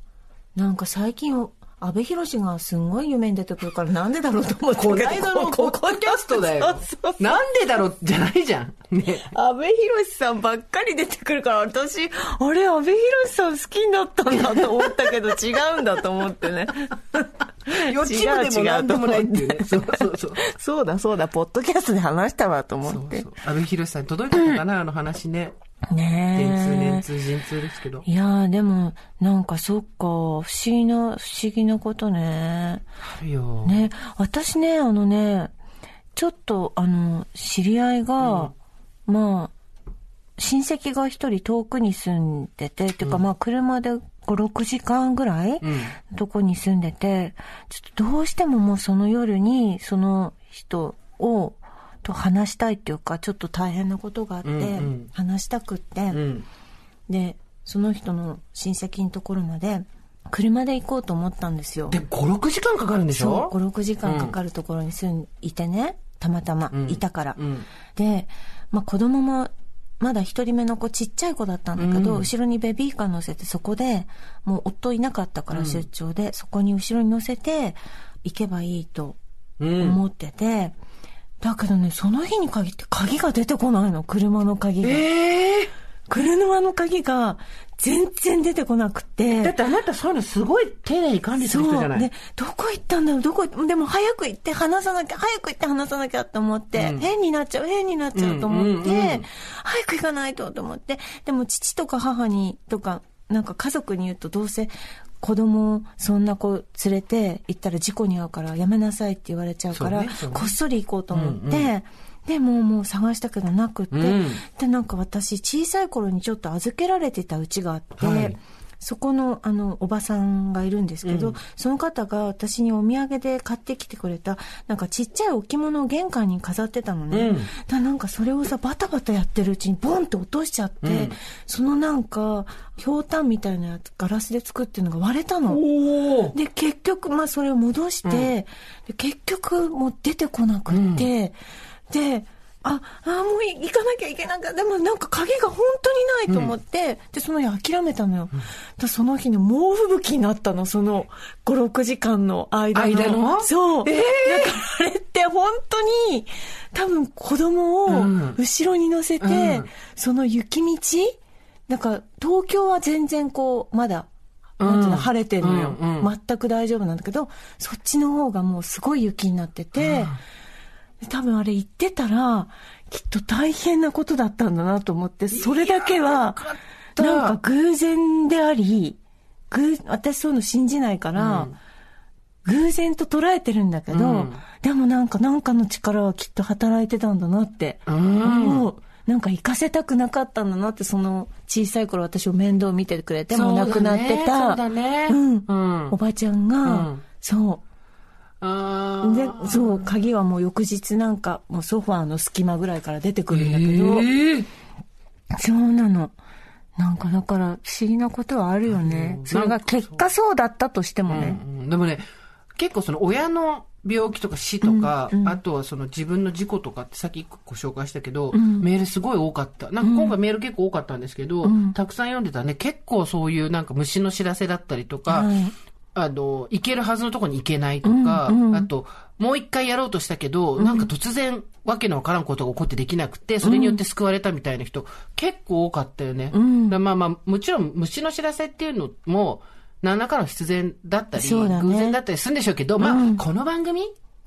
[0.57, 1.49] なんか最近
[1.85, 6.77] 阿部寛がすんごい夢に出てくるからなんでだろうと思ってこの間のポッドキャストだよ。
[7.19, 8.75] なんでだろうじゃないじゃん。
[8.93, 9.73] ね阿部寛
[10.17, 12.09] さんばっかり出てくるから私
[12.39, 12.95] あれ阿部寛
[13.27, 16.69] さん好きになったんだと思ったけど違うんだと思ってね
[17.93, 19.59] 予知夢でもなんでもないっていうね。
[19.65, 20.33] そうそうそう。
[20.59, 23.51] そうだそうだポッドキャストで話したわと思ってそうそう。
[23.51, 25.53] 安倍博さんに届いたのかな、あの話ね。
[25.91, 28.03] ねえ電通、年通、陣通ですけど。
[28.07, 32.83] いやーでもなんかそっか不思議な不思議なことね
[33.19, 33.67] あるよ。
[33.67, 35.51] ね私ねあのね
[36.15, 38.53] ちょっとあの知り合いが、
[39.07, 39.91] まあ
[40.39, 46.17] 親戚が一人遠くに住んでて、っていうかまあ車で5、6時間ぐらい、うん。
[46.17, 47.35] とこに住んでて、
[47.69, 51.55] ちょっとどうしてももうその夜にその人を
[52.03, 56.45] と話したいっていうか、ちょっと大変なことがあって、うんうん話したくって、うん。
[57.11, 59.85] で、その人の親戚のところまで、
[60.31, 61.89] 車で行こうと思ったんですよ。
[61.91, 63.51] で、5、6時間かかるんでしょ？
[63.53, 67.37] そう、5、6時間かかるところに住んいてね、たまたま、んいたから。
[67.39, 67.65] うん
[67.97, 68.29] で、
[68.71, 69.51] まあ子供も、
[69.99, 74.07] まだ一人目の子ちっちゃい子だったんだけど、後ろにベビーカー乗せてそこで、
[74.45, 77.77] もう夫いなかったから出張で、そこに後ろに乗せて
[78.25, 79.17] 行けばいいと
[79.61, 79.83] うん。
[79.91, 80.73] 思ってて、
[81.43, 84.89] だけどね、その日に限って鍵が出てこないの、車の鍵が。
[84.89, 85.69] ええ
[86.09, 87.39] 車の鍵が
[87.79, 89.43] 全然出てこなくて。
[89.43, 91.99] だってあなたそういうのすごい丁寧に管理する人じゃない。
[92.01, 96.99] で、どこ行ったんだろうどこ、でも早く行って話さなきゃ、早く行って話さなきゃと思って、うん。
[96.99, 99.23] 変になっちゃう、変になっちゃうと思って、うんうんうん。
[99.65, 104.69] 早く行かないとと思って、でも父とか母に、とか、なんか家族に言うとどうせ
[105.23, 110.13] 子供をそんな子連れて行ったら事故に遭うからやめなさいって言われちゃうから、ねね。
[110.35, 111.83] こっそり行こうと思って、うんう
[112.27, 114.27] で、もうもう探したけどなくって、うん。
[114.59, 118.37] で、なんか私小さい頃にちょっと預けられてた家があって、はい
[118.83, 121.35] そこの、あの、おばさんがいるんですけど、うん。
[121.55, 127.29] その方が私にお土産で買ってきてくれた、なんかちっちゃい置物を玄関に飾ってたのね。
[127.29, 127.39] うん。
[127.69, 131.13] だなんかそれをさ、バタバタやってるうちにボンって落としちゃって、うん。
[131.47, 132.45] そのなんか、
[132.77, 135.55] ひょうたんみたいなやつ、ガラスで作ってるのが割れたの。
[136.35, 138.47] で、結局、まあ、それを戻して、
[138.89, 141.33] で結局、もう出てこなくって、
[141.93, 142.25] で、
[142.63, 144.53] あ、あ、もう行かなきゃいけなかった。
[144.55, 148.29] でもなんか鍵が本当にないと思って、で、その日諦めたのよ。
[148.79, 151.07] でその日に猛吹雪になったの、その
[151.45, 153.41] 5、6時間の間の。
[153.43, 153.85] そう。
[153.89, 153.97] えー。
[153.97, 154.05] だか
[154.85, 156.27] らあれって本当に、
[156.73, 158.35] 多分子供をうん。
[158.39, 159.69] 後ろに乗せて、うん。
[159.97, 160.77] その雪道？
[161.69, 164.07] なんか東京は全然こう、まだ、
[164.59, 170.05] なんていうの、うん晴れてんのよ、うんうん全く大丈夫なんだけど、そっちの方がもうすごい雪になってて、
[171.09, 172.49] 多分あれ行ってたら、
[172.91, 176.35] きっと大変なことだったんだなと思って、それだけは、
[176.95, 177.03] た。
[177.05, 178.99] なんか偶然であり、
[179.51, 181.49] 偶私そういうの信じないから、
[182.45, 184.33] 偶然と捉えてるんだけど、うん。
[184.63, 187.81] でもなんかなんかの力はきっと働いてたんだなって
[188.69, 188.83] う。
[189.07, 195.09] なんか行かせたくなかったんだなって、その小さい頃私を面倒見てくれて、もう亡くなってた、そうだね。
[195.11, 195.45] うん。
[195.47, 195.89] うん。
[195.91, 197.03] おばちゃんが、うん。
[197.21, 197.72] そう。
[198.43, 204.45] で、そう、鍵はもう翌日なんか、もうソファーの隙間ぐらいから出てくるんだけど、えー。
[205.39, 206.11] そうなの。
[206.77, 209.17] なんかだから不思議なことはあるよね。
[209.21, 209.27] うん。
[209.27, 211.39] それが結果そうだったとしてもね。
[211.45, 212.01] うんでもね、
[212.57, 219.71] 結構その親の病気とか死とか、あとはその自分の事故とかってさっきご紹介したけど、メールすごい多かった。
[219.71, 225.53] なんか今回メール結構多かったんですけど、たくさん読んでたね、結構そういうなんか虫の知らせだったりとか、はい
[225.95, 228.57] あの、行けるはずのとこに行けないとか、うんうん。
[228.57, 228.87] あと、
[229.19, 234.87] もう一回やろうとしたけど、なんか突然、わけのわからんことが起こってできなくて、それによって救われたみたいな人、
[235.17, 236.33] 結構多かったよね。
[236.39, 236.71] ん。
[236.71, 239.43] だまあまあ、もちろん虫の知らせっていうのも、
[239.83, 241.61] 何らかの必然だったり、ね。
[241.61, 243.83] 偶然だったりするんでしょうけど、まあ、この番組、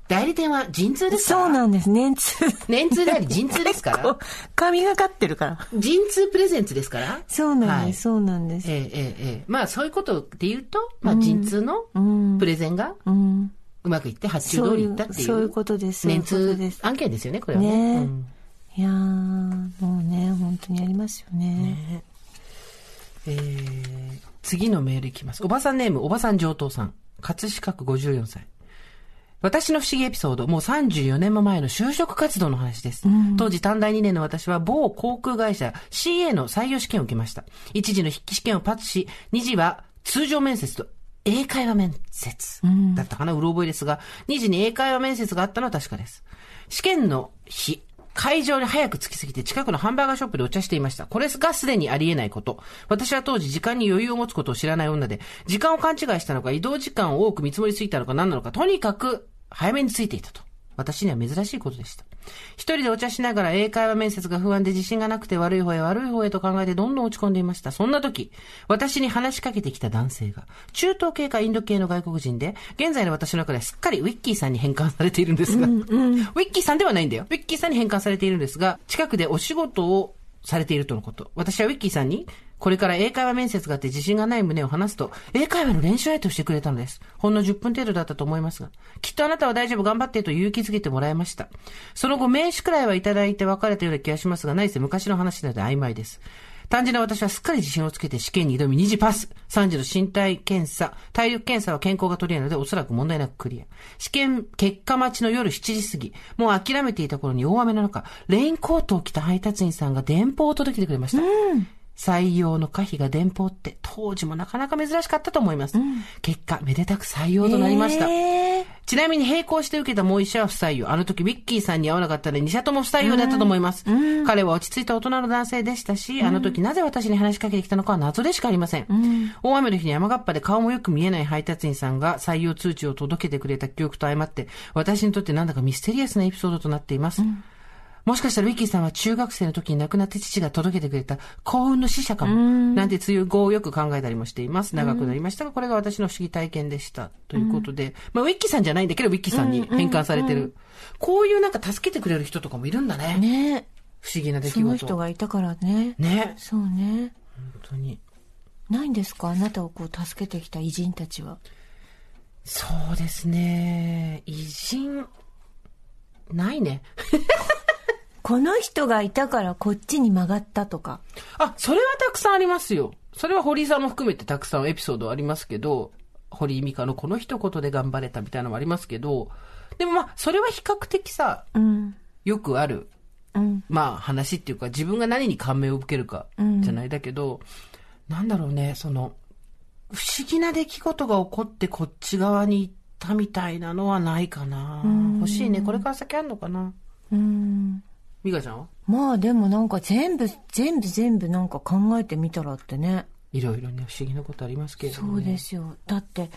[0.08, 1.34] 代理店は陣痛ですか？
[1.34, 1.44] ら。
[1.44, 2.34] そうなんです、年通。
[2.68, 4.16] 年痛であり陣痛ですから？
[4.54, 5.58] 神がかってるから。
[5.76, 7.20] 陣痛プレゼンツですから？
[7.28, 8.70] そうなんです、はいそうなんです。
[8.70, 12.38] ええええええまあ、そういうことで言うと、まあ、陣痛のうん。
[12.38, 13.52] プレゼンがうん。
[13.84, 15.26] うまくいって発注通りいったっていう。
[15.26, 16.06] そういうことです。
[16.08, 16.78] 年ことです。
[16.78, 17.70] 通案件ですよね、これはね。
[17.70, 18.26] ねうん
[18.78, 22.02] いやー、もうね、本当にありますよね。
[23.26, 25.42] えー次のメールいきます。
[25.44, 26.94] おばさんネーム、おばさん上等さん。
[27.20, 28.46] 葛飾区54歳。
[29.42, 33.06] 私の不思議エピソード、もう34年も前の就職活動の話です。
[33.36, 37.44] 当時短大2年の私は某航空会社 CA の採用試験を受けました。
[37.74, 40.86] 一時の筆記試験をパスし、二次は通常面接と
[41.24, 42.62] 英会話面接
[42.94, 46.24] だったかな、うろ覚えですが、二次に英会話面接があったのは確かです。
[46.68, 47.82] 試験の日、
[48.16, 51.06] 会場に早く着きすぎて近くのハンバーガーショップでお茶していました。
[51.06, 52.62] これがすでにありえないこと。
[52.88, 60.40] 私は当時時間に余裕を持つことを知らない女で、時間を勘違いしたのか移動時間を多く見積もりすぎたのか何なのか、とにかく早めに着いていたと。
[60.76, 62.05] 私には珍しいことでした。
[62.56, 67.72] 一人でお茶しながら英会話面接が不安で自信がなくて悪い方へ悪い方へと考えてどんどん落ち込んでいました。
[67.72, 68.30] そんな時、
[68.68, 77.26] 私に話しかけてきた男性が、中東系かインド系の外国人で、現在の私の中ではすっかりウィッキーさんに変換されているんですが、ウィッキーさんではないんだよ。
[77.28, 81.30] ウィッキーさんに変換されているんですが、近くでお仕事をされているとのこと。
[81.34, 82.26] 私はウィッキーさんに、
[82.58, 87.00] これから英会話面接があって自信がない旨を話すと、英会話の練習相手をしてくれたのです。
[87.18, 88.70] ほんの10分程度だったと思いますが、
[89.02, 91.48] きっとあなたは大丈夫頑張ってと勇気づけてもらいました。
[91.94, 96.20] その後、名刺くらいはいただいて別れたような気がしますが、何せ昔の話なので曖昧です。
[96.68, 99.28] 単純な私はすっかり自信をつけて試験に挑み2次パス。
[99.48, 103.64] 3次の身体検査、体力検査は健康が取れるのでおそらく問題なくクリア。
[103.98, 111.22] 試験結果待ちの夜7時過ぎ、もう諦めていた頃に大雨の中、レインコートを着た配達員さんが電報を届けてくれました。
[111.22, 115.78] うん採用の可否が電報って当時もなかなか珍しかったと思います。
[116.22, 118.08] 結果、めでたく採用となりました。
[118.08, 118.46] えー
[118.86, 120.90] ちなみに並行して受けたもう一社は不採用。
[120.90, 123.84] あの時ウィッキーさんに会わなかったので二社とも不採用だったと思います。
[124.24, 128.86] 彼は落ち着いた大人の男性でしたし、あの時なぜ私に話しかけてきたのかは謎でしかありません。
[129.42, 137.22] 大雨の日に山がっぱで顔もよく見えない配達員さんが採用通知を届けてくれた記憶と相まって、私にとってなんだかミステリアスなエピソードとなっています。
[138.06, 142.36] もしかしたらウィッキーさんは中学生の時に亡くなって父が届けてくれた幸運の使者かも。
[142.74, 144.76] なんて強い語をよく考えたりもしています。
[144.76, 147.10] 長くなりましたが、これが私の不思議体験でした。
[147.26, 150.54] ということで、まあウィッキーさんじゃないんだけど、ウィッキーさんに変換されてる。
[150.98, 153.18] こういうなんか助けてくれる人とかもいるんだね。
[153.18, 153.68] ね
[154.00, 154.86] 不思議な出来その事。
[154.86, 155.96] 人がいたからね。
[155.98, 156.34] ね。
[156.38, 157.12] そうね。
[157.34, 157.98] 本当に。
[158.70, 159.30] ないんですか？
[159.30, 161.38] あなたをこう助けてきた偉人たちは。
[162.44, 164.22] そうですね。
[164.26, 165.06] 偉人、
[166.32, 166.82] ないね。
[168.26, 170.98] この人がいたからこっちに曲がったとか。
[171.38, 172.92] あ、それはたくさんありますよ。
[173.12, 175.92] それは堀井さんも含めてたくさんエピソードありますけど、
[176.28, 179.30] 堀井美香のこの一言で頑張れたみたいなのもありますけど、
[179.78, 181.94] でもまあ、それは比較的さ、うん。
[182.24, 182.88] よくある、
[183.34, 183.62] うん。
[183.68, 187.38] まあ話っていうか、自分が何に感銘を受けるか、じゃないだけど、
[188.08, 189.12] なんだろうね、その、
[189.92, 194.82] 不思議な出来事が起こってこっち側に行ったみたいなのはないかな。
[195.20, 195.60] 欲しいね。
[195.60, 196.72] これから先あんのかな。
[197.12, 197.55] うん。
[198.26, 198.66] 美香ちゃんは？
[198.86, 203.06] まあでもなんか全部、全部全部なんか考えてみたらってね。
[203.32, 205.32] いろいろね、不思議なことありますけれども、そうね。
[205.32, 205.76] ですよ。
[205.86, 206.30] だって、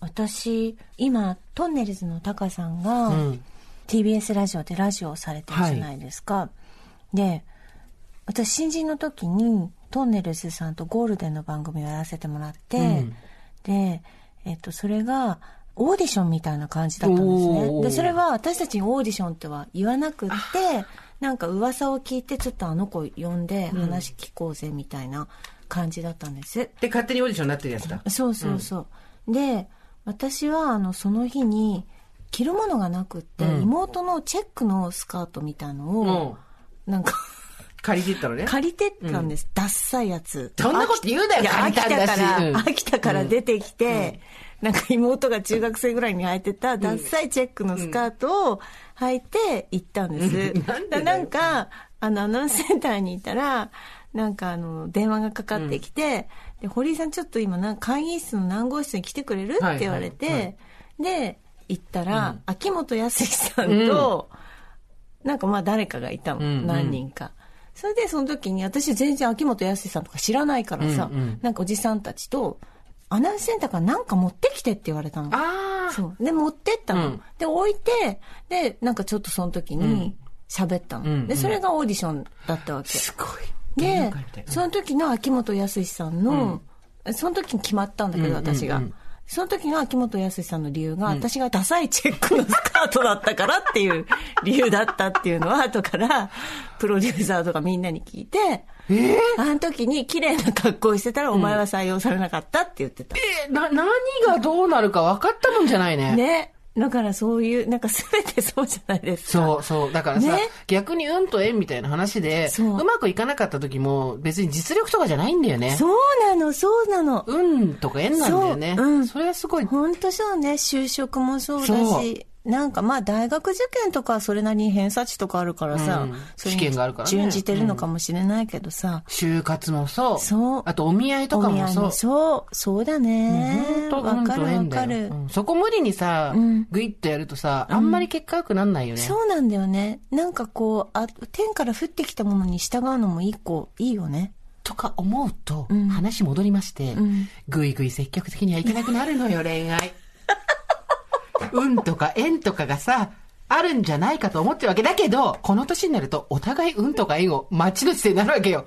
[0.00, 3.44] 私、今、トンネルズのタカさんが、うん
[3.86, 6.48] TBS ラジオでラジオをされてるじゃないですか。
[7.12, 7.44] で、
[8.24, 13.16] 私、新人の時に、トンネルズさんとゴールデンの番組をやらせてもらって、うん
[13.62, 14.02] で、
[14.46, 15.38] えっと、それが、
[15.76, 17.82] オーディションみたいな感じだったんですね。
[17.82, 20.86] で、それは私たちにオーディションっては言わなくって、
[21.24, 25.26] なんか噂を聞いて、ちょっとあの子呼んで話聞こうぜみたいな
[25.68, 26.68] 感じだったんです。
[26.82, 28.02] で、勝手にオーディションになってるやつだ。
[28.10, 28.86] そうそうそ
[29.26, 29.32] う。
[29.32, 29.66] で、
[30.04, 31.86] 私は、あの、その日に、
[32.30, 36.36] 着るものがなくって、うん妹のチェックのスカートみたいのうんを、
[36.86, 37.14] なんか、
[37.80, 38.44] 借りてったのね。
[38.44, 39.48] 借りてったんです。
[39.54, 40.52] ダッサいやつ。
[40.58, 44.20] そんなこと言うなよいや借りたから、うん秋田から出てきて、
[44.60, 48.60] なんか妹が中学生ぐらいに履いてたダッサいチェックのスカートを
[48.98, 50.36] 履いて行ったんです。
[50.36, 51.68] う んなんなんか、
[52.00, 53.70] あの、アナウンスセンターにいたら、
[54.12, 56.28] なんかあの、電話がかかってきて、
[56.60, 59.54] で、堀井さんちょっと今な、会議室の何号室に来てくれる？
[59.56, 60.56] って言われて、はいはい
[61.00, 64.30] で、行ったら、秋元康さんと、
[65.24, 66.66] なんかまあ誰かがいたの、うんうん。
[66.66, 67.32] 何人か。
[67.74, 71.38] それでその時に私全然秋元康さんとか知らないからさ、うんうん。
[71.42, 72.60] なんかおじさんたちと、
[73.14, 75.30] アナウンスセンターからなんか持ってきてって言われたの。
[75.32, 75.92] ああ。
[75.92, 76.24] そう。
[76.24, 77.06] で、持ってったの。
[77.06, 80.16] うんで、置いて、で、なんかちょっとその時に
[80.48, 81.04] 喋ったの。
[81.04, 82.88] うんで、それがオーディションだったわけ。
[82.88, 83.28] すごい。
[83.76, 86.62] 芸でその時の秋元康さんの、
[87.12, 88.82] その時に決まったんだけど、私が。
[89.26, 94.06] その時の秋元康さんの理由が、私がダサいチェックのスカートだったからっていう
[94.42, 96.30] 理由だったっていうのは、後から、
[96.78, 103.16] プロデューサーとかみんなに聞いて、えー、あの時に綺麗な格好をしてたら、お前は採用されなかったって言ってた。
[103.16, 103.86] えーな、何
[104.26, 106.14] がどうなるか分かったもんじゃないね。
[106.16, 106.54] ね。
[106.76, 109.30] だからそういう、なんか全てそうじゃないですか。
[109.30, 109.92] そうそう。
[109.92, 115.76] だからさ、ね逆に運と縁みたいな話で、そううまくいかなかった時も別に実力とかじゃないんだよね。
[115.76, 117.24] そうなの、そうなの。
[117.28, 118.74] 運とか縁なんだよね。
[118.76, 119.64] そううんそれはすごい。
[119.64, 120.52] 本当そうね。
[120.54, 121.66] 就職もそうだ
[122.00, 122.26] し。
[122.44, 130.18] なんかまあ大学受験とかはそれなりに偏差値とかあるからさ、うん試験があるからね準じてるのかもしれないけどさ、就活もそう。
[130.18, 131.92] そうあとお見合いとかもそう。
[131.92, 133.64] そう、そうだね。
[133.90, 135.08] 本当わかるわかる。
[135.08, 139.00] うんそこ無理にさ、うんグイッとやるとさ、あんまり結果良くなんないよね。
[139.00, 140.00] そうなんだよね。
[140.10, 144.34] なんかこう、あ、天から降ってきたものに従うのも一個いいよね。
[144.64, 149.92] とか思うと、ん話戻りまして、んぐいぐい積極的にはいけなくなるのよ、恋愛。
[151.52, 153.10] 運とか縁とかがさ、
[153.48, 158.66] あるんじゃないかと思ってるわけだけど、この年になるとお互い運とか縁を待ちの姿勢になるわけよ。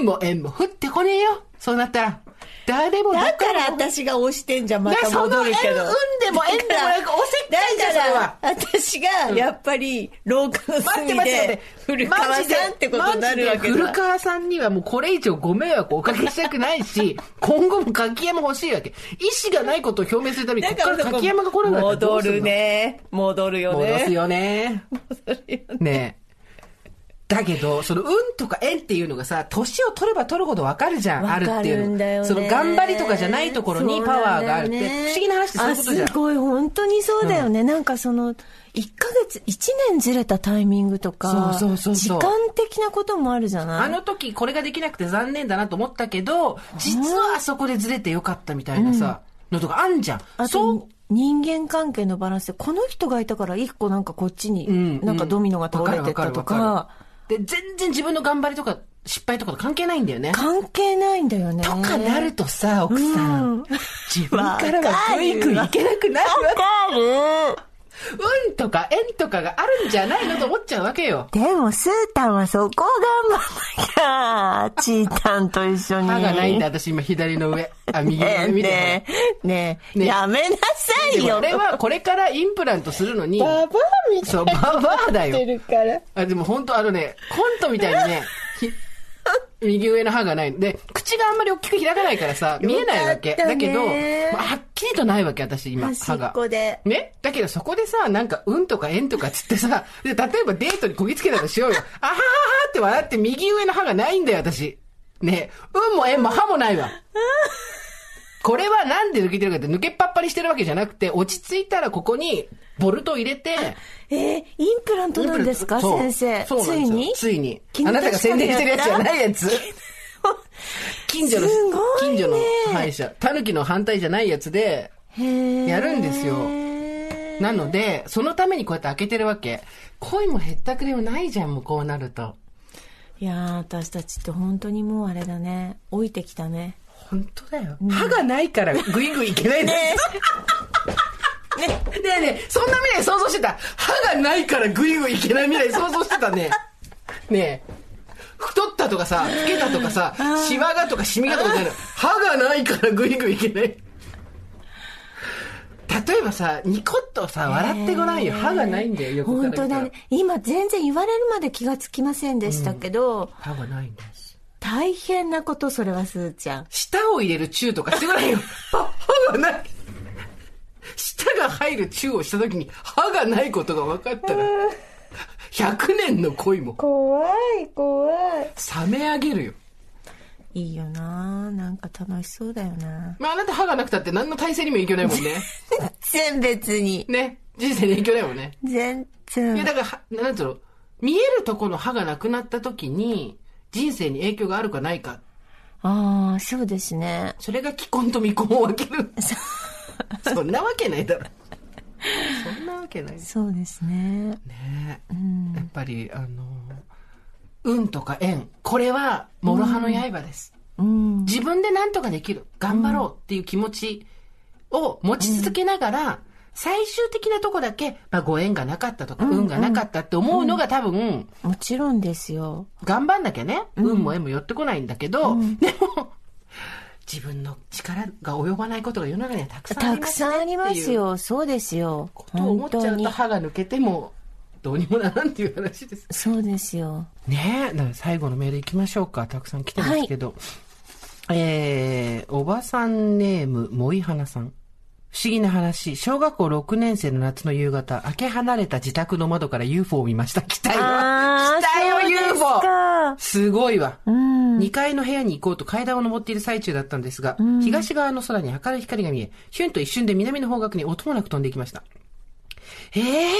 [0.00, 1.42] 運も縁も降ってこねえよ。
[1.58, 2.20] そうなったら。
[2.66, 5.84] 誰もだから私が押してんじゃん、また戻るけど。
[5.84, 5.88] 運
[6.20, 13.92] でも縁でもなくおせっかいじゃんそれはだから、私が、やっぱり、廊下の隅で待って待って、古川さんってことになるわけマジで古だ。
[13.92, 18.90] 川さんにはもうこれ以上ご迷惑をおかけしたくないし、 今後も柿山欲しいわけ。
[18.90, 18.92] 意
[19.48, 22.44] 思がないことを表明するために、ここから柿山が来なかったらど戻るうするの？
[22.44, 23.00] ね。
[23.10, 23.92] 戻るよね。
[23.92, 24.84] 戻すよね。
[25.26, 25.90] 戻るよね。
[25.90, 26.27] ねえ。
[27.28, 28.08] だけど、その運
[28.38, 32.24] とか縁っていうのがさ、年を取れば取るほどわかるじゃん、あるっていうの。
[32.24, 36.04] その頑張りとかじゃないところにパワーがあるって、ね不思議な話ってそういうことじゃん。
[36.04, 36.08] あ。
[36.08, 37.62] すごい、本当にそうだよね。
[37.64, 38.36] なんかその、1
[38.96, 42.20] ヶ月、1年ずれたタイミングとか、そうそうそう時間
[42.54, 43.86] 的なこともあるじゃない？
[43.86, 49.20] あの時これができなくて残念だなと思ったけど、実はあそこでずれてよかったみたいなさ、
[49.52, 50.20] のとかあんじゃん。
[50.38, 50.80] あそう。
[50.80, 52.46] と、人間関係のバランス。
[52.48, 60.32] で、この人がいたから一個なんかこっちに、うんなんかドミノが倒れてったとわかるわか、かるで、全然自分の頑張りとか失敗とかと関係ないんだよね。
[60.32, 61.64] 関係ないんだよね。
[61.64, 63.64] とかなるとさ、奥さん、うん
[64.14, 66.48] 自分からはグイグイいけなくなるわ。
[66.48, 67.67] わかる
[68.46, 71.28] 運とか縁とかがあるんじゃないのと思っちゃうわけよ。
[71.32, 73.38] でも、スータンはそこを頑
[74.00, 74.82] 張んなきゃ。
[74.82, 76.08] チータンと一緒に。
[76.08, 77.70] 歯がないんだ、私今左の上。
[77.92, 78.68] あ、右の上見て。
[78.68, 79.04] ね
[79.44, 81.38] え、ねえ、ねやめなさいよ。
[81.38, 83.66] 俺はこれからインプラントするのに、ババア
[84.12, 85.38] みそう、ババアだよ。
[86.14, 88.47] あ、でも本当あのね、コントみたいにね、ひ
[89.60, 90.52] 右上の歯がない。
[90.52, 93.34] で、口があんまり大きく開かないからさ、見えないわけ。
[93.34, 96.30] だけど、まあはっきりとないわけ、私今、歯が。
[96.30, 96.80] こで。
[96.84, 101.82] ねだけどそこでさ、なんか、運とか縁とかつってさ、 で、例えばデートにこぎつけたとしようよ。
[102.00, 102.22] あははは
[102.68, 104.78] って笑って右上の歯がないんだよ、私。
[105.20, 105.50] ね？
[105.74, 106.90] 運も縁も歯もないわ。
[108.42, 112.48] これはなんで抜けてるかって抜けっぱっぱにしてるわけじゃなくて、落ち着いたらここに
[112.78, 113.76] ボルトを入れて、
[114.10, 116.44] えー、インプラントなんですか先生。
[116.44, 117.12] ついに？
[117.14, 117.60] ついに。
[117.84, 119.50] あなたが宣伝してるやつじゃないやつ。
[121.06, 121.52] 近所の、ね
[122.00, 122.36] 近所の
[122.72, 123.12] 歯医者。
[123.20, 126.36] タヌキの反対じゃないやつで、やるんですよ
[127.40, 129.62] なので、そのためにこうやって開けてるわけ。
[130.00, 132.34] 恋もへったくれもないじゃん、もうこうなると。
[133.20, 135.78] いやー、私たちって本当にもうあれだね。
[135.92, 136.76] 老いてきたね。
[136.86, 137.76] 本当だよ。
[137.90, 139.78] 歯がないからグイグイいけないんだよ。
[139.80, 139.96] ね
[141.58, 143.56] ねえねえ、そんな未来想像してた。
[143.76, 146.50] 歯がないからグイグイいけない未来想像してたね。
[147.30, 147.78] ねえ。
[148.38, 150.14] 太ったとかさ、老けたとかさ、
[150.46, 151.72] シワがとかシミがとかじゃない。
[151.96, 153.76] 歯がないからグイグイいけない。
[156.06, 158.32] 例えばさ、ニコッとさ、笑ってごらんよ。
[158.34, 159.92] 歯がないんだよ、横から本当だね。
[160.10, 164.38] 今全然言われるまで気がつきませんでしたけど、歯がないんです。
[164.60, 166.66] 大変なこと、それはすーちゃん。
[166.68, 168.38] 舌を入れるチューとかしてごらんよ。
[168.72, 168.90] あ
[169.26, 169.62] 歯がない。
[170.98, 174.44] 舌が入るチューをした時に歯がないことが分かったら、
[175.52, 177.26] 100年の恋も怖
[177.60, 178.10] い、怖
[178.42, 178.50] い。
[178.90, 179.52] 冷め上げるよ。
[180.54, 185.36] いいよななんか楽しそうだよなまああなた歯がなくたって何の体勢にも影響ないもんね。
[186.00, 187.06] 全別に。
[187.08, 187.38] ね。
[187.58, 188.58] 人生に影響ないもんね。
[188.64, 189.64] 全いや然。
[189.64, 190.56] だからは、なんつうの、
[191.00, 193.38] 見えるとこの歯がなくなった時に、
[193.70, 195.20] 人生に影響があるかないか。
[195.82, 197.34] ああ、そうですね。
[197.38, 199.12] それが既婚と未婚を分ける。
[200.34, 201.26] そんなわけないだろ。
[202.56, 203.20] そんなわけない。
[203.20, 204.38] そうですね。
[204.46, 205.02] ね
[205.54, 206.26] やっぱり、あの、
[207.64, 208.48] 運とか縁。
[208.62, 210.54] これは、諸刃の刃です。
[210.78, 211.24] うん。
[211.24, 212.46] 自分で何とかできる。
[212.58, 214.06] 頑張ろうっていう気持ち
[214.70, 216.18] を持ち続けながら、
[216.54, 222.66] 最終的なとこだけ、まあ、ご縁がなかったとか、運がなかったって思うのが多分、もちろんですよ。
[222.82, 226.12] 頑張んなきゃね、運も縁も寄ってこないんだけど、でも、
[227.10, 231.16] 自分の力が及ばないことが世の中にはたくさんあたりますくさんありますよ。
[231.16, 232.10] そうですよ。
[232.14, 233.10] と思っちゃうと。
[233.10, 234.12] 歯が抜けても
[234.62, 236.06] どうにもならんっていう話です。
[236.10, 237.06] そうですよ。
[237.26, 239.26] ねえ、最後のメール行きましょうか。
[239.26, 240.34] たくさん来てますけど。
[241.30, 244.52] えー、おばさんネーム、もいはなさん。
[245.10, 250.42] 不思議な話、小学校6年生の夏の夕方、開け離れた自宅の窓から UFO を見ました。
[250.42, 252.60] 来たよあー来たよそうです UFO!
[252.60, 253.98] かすごいわ。
[254.04, 254.58] うん。
[254.58, 261.82] 2階の部屋に行こうと階段を登っている最中だったんですが、東側の空に明るい光が見え、ヒュンと一瞬で南の方角に音もなく飛んでいきました。
[262.94, 263.32] ええ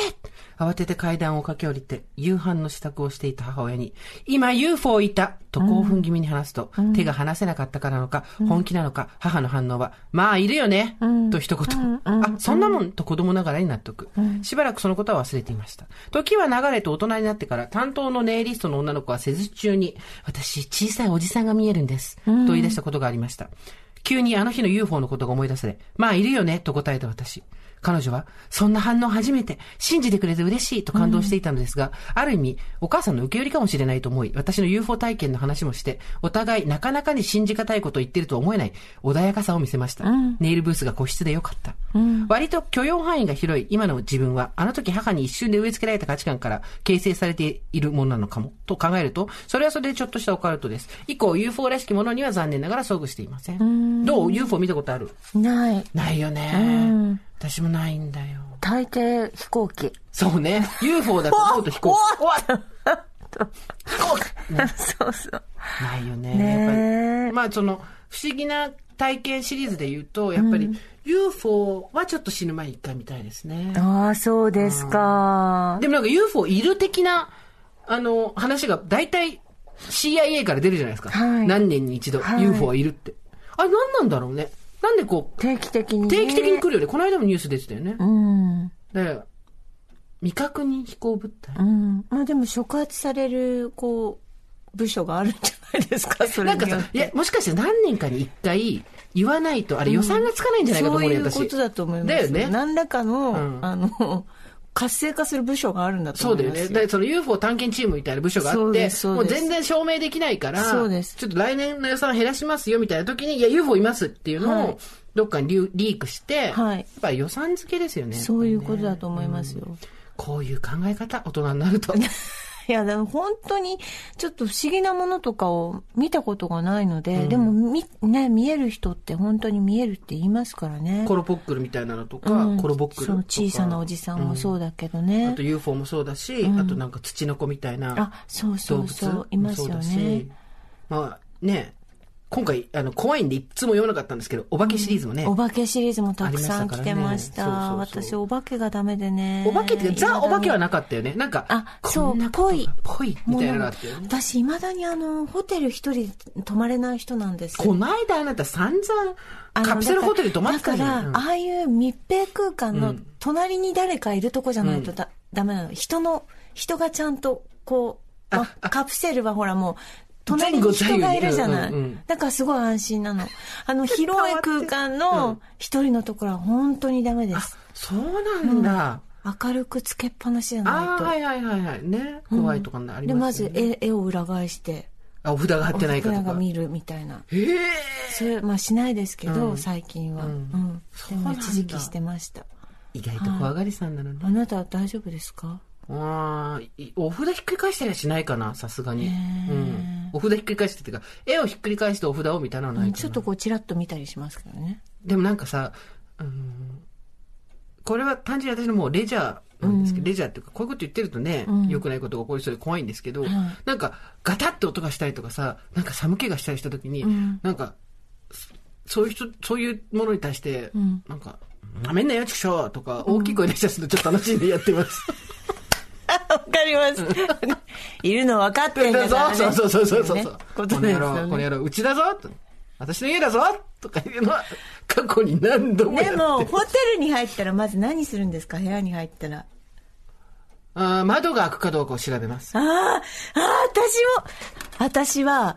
[0.59, 3.95] 慌てて階段を駆け下りて、夕飯の支度をしていた母親に、
[4.27, 10.97] 今 UFO いたと興奮気味に話すと、手が離せなかったからなのか、本気なのか、母の反応は、まあいるよね、
[11.31, 12.01] と一言。
[12.05, 14.09] あ、そんなもんと子供ながらに納得。
[14.43, 15.87] しばらくそのことは忘れていました。
[16.11, 22.17] 時は流れて大人になってから、担当のネイリストの女の子は施術中に、私、小さいおじさんが見えるんです。
[22.25, 23.49] と言い出したことがありました。
[24.03, 27.43] 急にあの日の UFO のことが思い出され、まあいるよね、と答えた私。
[27.81, 38.73] 彼女は、そんな反応初めて、信じてくれて嬉しいと感動していたのですが、ある意味、お母さんの受け売りかもしれないと思い、私の UFO 体験の話もして、お互いなかなかに信じがたいことを言ってると思えない、
[39.03, 40.05] 穏やかさを見せました。
[40.41, 41.75] ネイルブースが個室でよかった。
[42.29, 50.89] 割と許容範囲が広い今の自分は、あの時母に一瞬で植え付けられた価値観から形成されているものなのかも、と考えると、それはそれでちょっとしたオカルトです。
[51.07, 54.05] 以降、UFO らしきものには残念ながら遭遇していません。
[54.05, 55.11] どう ?UFO 見たことある？
[55.35, 55.85] ない。
[55.95, 57.21] ないよね。
[57.47, 58.41] ん私もないんだよ。
[58.61, 59.93] 大抵飛行機。
[60.13, 60.67] そうね。
[60.83, 61.97] UFO だと思うと 飛行機。
[63.87, 65.43] 飛行機ねそうそう。
[65.83, 66.35] ないよね。
[66.35, 67.33] ねえやっぱり。
[67.33, 73.73] まあその、不思議な体験シリーズで言うと、やっぱり UFO はちょっと死ぬ前に一回見たいですね。
[73.77, 75.79] ああ、そうですか。
[75.81, 77.31] でもなんか UFO いる的な、
[77.87, 79.41] あの、話が大体
[79.91, 81.11] CIA から出るじゃないですか。
[81.11, 83.15] はい何年に一度はい UFO はいるって。
[83.57, 84.51] あれ何なんだろうね。
[84.83, 86.09] なんでこう、定期的に、ね。
[86.09, 86.87] 定期的に来るよね。
[86.87, 87.97] この間もニュース出てたよね。
[87.99, 88.73] うん。
[88.93, 89.21] で、
[90.21, 91.57] 未確認飛行物体。
[91.59, 92.05] うん。
[92.09, 101.35] まあでも触発される、こう、部署があるんじゃないですか、それなんかさいや、もしかして何年かに一回言わないと、あれ予算がつかないんじゃないかと思うよ、私。
[101.35, 102.09] そういうことだと思います。
[102.09, 104.27] だよね何らかの、うんあの、
[104.79, 106.61] 活性化する部署があるんだとそうだよね。
[106.61, 114.79] 思いますで、その UFO 探検チームみたいな部署があってう、もう全然証明できないから、そうですちょっと来年の予算減らしますよみたいな時に、いや、UFO いますっていうのはいを、
[115.17, 118.15] どっかにリュリークして、はいやっぱり予算付けですよね。
[118.15, 119.67] そういうことだだと思いますよ。
[120.17, 121.93] こういう考え方、大人になると。
[122.69, 123.79] いや、でも本当に
[124.19, 131.05] ちょっと不思議なものとかを見たことがないので、でもみ、ね、見える人って本当に見えるって言いますからね。
[131.09, 133.23] コロポックルみたいなのとか、うんコロボックルとか。
[133.31, 135.33] そう、小さなおじさんもそうだけどあね。
[135.35, 140.27] と UFO もそうだし、あとなんか土の子みたいなあ、そうそ動物うそう、いますよもそうだしね。
[140.91, 141.73] まあね、
[142.31, 147.47] 今回、あの、怖いんでいつも読まなかったんですけど、お化けシリーズもね、お化けシリーズもたくさん来てましありました。
[147.47, 149.45] ね私、お化けがダメでね。
[149.49, 151.15] お化けってザ・お化けはななかったよね。
[151.17, 152.69] なんか、あ、こそう、ぽい。
[152.83, 154.07] ぽいみたいなのがあったよね。
[154.07, 156.13] 私、未だにあの、ホテル一人
[156.45, 161.13] 泊まれない人なんですよこないだあなた散々、カプセルホテル泊まってたじゃん。
[161.13, 165.73] だから、ああいう密閉空間のうん隣に誰かいるとこじゃないとだ、ダメなの。
[165.73, 166.25] 人の、
[166.55, 168.01] 人がちゃんと、こ
[168.31, 169.75] う、まああカプセルはほらもう、
[170.29, 171.73] 隣に人がいるじゃない。
[172.07, 173.27] だからすごい安心なの。
[173.67, 177.57] あの、広い空間の一人のところは本当にダメです。
[177.75, 177.99] そう
[178.45, 179.01] なんだ。
[179.43, 181.05] 明るくつけっぱなしじゃないああ、と。
[181.05, 181.83] はいはいはいはい。
[181.83, 182.23] ね。
[182.31, 183.61] 怖いとかありで、ますよね。
[183.61, 184.89] まず絵絵を裏返して、
[185.23, 186.39] あ、お札が貼ってないかと親がか。
[186.39, 187.23] 見るみたいな。
[187.27, 187.59] へえ。
[188.13, 190.25] それ、まあしないですけど、うん最近は。
[190.25, 190.83] ううんん。
[191.11, 192.47] でも一時期してました。
[192.95, 194.21] 意外と怖がりさんなのね。
[194.23, 195.61] あなたは大丈夫ですか？
[195.91, 196.61] あ
[196.97, 199.07] お札ひっくり返したりはしないかな、さすがに。
[199.07, 200.11] へうーん。
[200.13, 203.03] お札ひっくり返してっていうか、絵をひっくり返してお札をみたいなのはないかな。
[203.03, 204.83] ちょっとこう、チラッと見たりしますけどね。
[205.05, 205.73] でもなんかさ、
[206.19, 206.83] うん、
[207.85, 213.25] これは単純に私のもうレジャーなんですけど、レジャーっていうか、こういうこと言ってるとね、良くないことが起こりそうで怖いんですけど、
[213.65, 217.05] なんか、ガタッと音がしたりとかさ、なんか寒気がしたりした時に、
[217.43, 217.75] なんか、
[218.31, 220.71] そそういう人、そういうものに対して、
[221.09, 221.39] なんか、
[221.83, 225.01] なめんなよ、ちくしょうとか、大きい声出したりするとちょっと楽しんでやってます。
[226.09, 227.05] わかります。
[228.03, 229.37] いるの分かってんだから、ね。
[229.37, 230.17] そうそうそうそうそう。
[230.17, 231.45] ねこことですよの野郎、このね。
[231.45, 232.29] 野郎、うちだぞと
[232.79, 233.41] 私の家だぞ
[233.81, 234.45] とかいうのは、
[234.87, 238.59] 過去に何度もでも、ホテルに入ったらまず何するんですか？
[238.59, 239.45] 部屋に入ったら。
[240.75, 242.57] あー窓が開くかどうかを調べます。
[242.57, 243.03] ああ、ああ、
[243.69, 244.25] 私も、
[244.79, 245.57] 私は、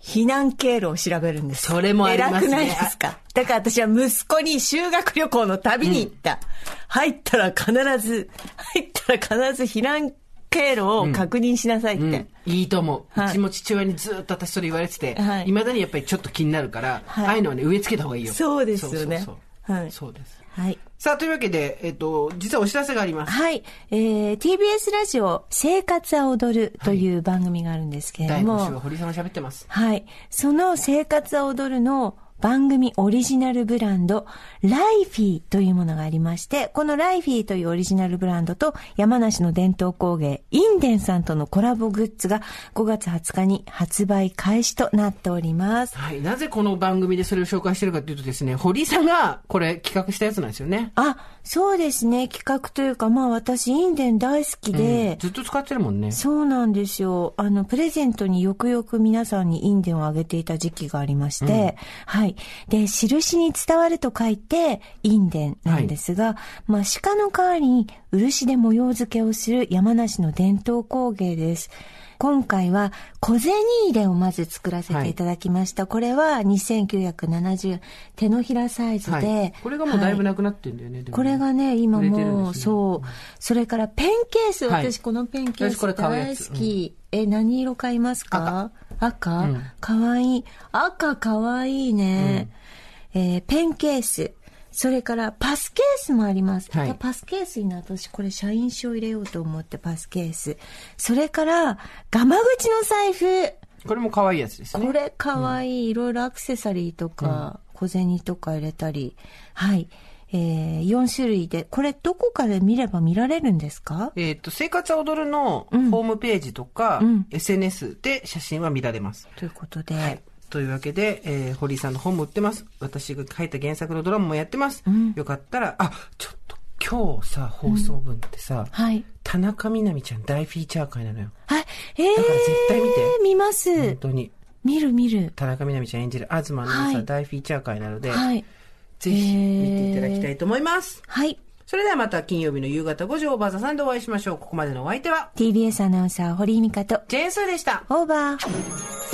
[0.00, 1.66] 避難経路を調べるんです。
[1.66, 3.18] それもありますね偉くないですか？
[3.34, 6.40] だから私は息子に修学旅行の旅に行った。
[6.88, 8.30] 入ったら必ず、
[8.74, 10.12] 入ったら必ず避難
[10.50, 12.04] 経路を確認しなさいって。
[12.04, 18.32] うん、いいと思う、はいうちも父親にずっと私それ言われてて、はいいまだにやっぱりちょっと気になるから、はいああいうのはね、植え付けた方がいいよ。
[18.32, 19.36] そうですよねそうそうそう
[19.66, 20.44] はいそうです。
[20.50, 20.78] はい。
[20.98, 23.32] さあ、というわけで、えっと、実はお知らせがあります。
[23.32, 23.64] はい。
[23.90, 29.66] えー、TBS ラジオ、生活は踊るという番組があるんですけれど第も、5週は堀さんが喋ってます。
[29.68, 30.04] はい。
[30.30, 34.26] その生活は踊るの番組オリジナルブランド、
[34.60, 42.42] ライフィーというものがありまして、このライフィーというオリジナルブランドと山梨の伝統工芸、インデンさんとのコラボグッズが
[42.74, 45.96] 5月20日に発売開始となっております。
[45.96, 46.20] はい。
[46.20, 50.92] なぜこの番組でそれを紹介してるかというとですね、堀さんがこれ企画したやつなんですよね。
[50.96, 52.28] あ、そうですね。
[52.28, 56.12] 企画というか、まあ私、インデン大好きで、ずっと使ってるもんね。
[56.12, 57.32] そうなんですよ。
[57.38, 62.33] あの、プレゼントによくよく皆さんにインデンをあげていた時期がありまして、はい。
[62.68, 71.70] で、印に伝わると書いて、インデンなんですが、まあ、鹿の代わりに漆で模様付けをする山梨の伝統工芸です。
[72.18, 73.52] 今回は小銭
[73.88, 75.86] 入れをまず作らせていただきました。
[75.86, 77.80] これは2970円
[78.16, 79.54] 手のひらサイズで、はい。
[79.62, 81.02] これがもうだいぶはなくなってんだよね。
[81.02, 83.06] ねこれがね、今もう、ねそう。
[83.38, 86.96] それからペンケース、はい私このペンケー私これス大つ好き。
[87.12, 88.72] え、何色買いますか？
[88.98, 89.38] 赤？
[89.38, 90.44] うんかわいい。
[90.72, 92.50] 赤かわいいね。
[93.14, 94.32] えーペンケース。
[94.72, 96.68] それからパスケースもあります。
[96.76, 100.56] はいパスケースにな私これ社員証入れようと思ってパスケース。
[100.96, 101.78] それから、
[102.10, 103.54] ガマ口の財布。
[103.86, 104.84] これも可愛いやつですね。
[104.84, 105.90] これかわいい。
[105.90, 109.16] いろいろアクセサリーとか、小銭とか入れたり。
[109.52, 109.88] はい。
[110.34, 114.12] ええー、4種類で、これどこかで見れば見られるんですか？
[114.16, 119.28] えっ、と、生活は踊るのうんホームページとか、うん SNS で写真は見られます。
[119.36, 122.66] ということで、というわけで、えー、堀井さんの本も売ってます。
[122.80, 124.82] 私が書いた原作のドラマもやってます。
[124.88, 129.04] んよかったら、あ、ちょっと今日さ、放送分ってさ、はい。
[129.22, 131.30] 田中みな実ちゃん大フィーチャー会なのよ。
[131.46, 131.64] はい。
[131.96, 133.80] えー、だから絶対見て見ます。
[133.80, 134.30] 本当に。
[134.64, 135.32] 見る見る。
[135.34, 138.44] 田中みな実ちゃん演じる東のさ、はい大フィーチャー会なので、はい。
[138.98, 141.02] ぜひ見ていただきたいと思います。
[141.06, 141.38] はい。
[141.66, 144.38] それではまた金曜日の夕方5時オーバーザさんでお会いしましょう。
[144.38, 147.84] ここまでのお相手は、TBS アナウンサー、堀井美香と、ジェーンスーでした。
[147.88, 149.04] オーバー。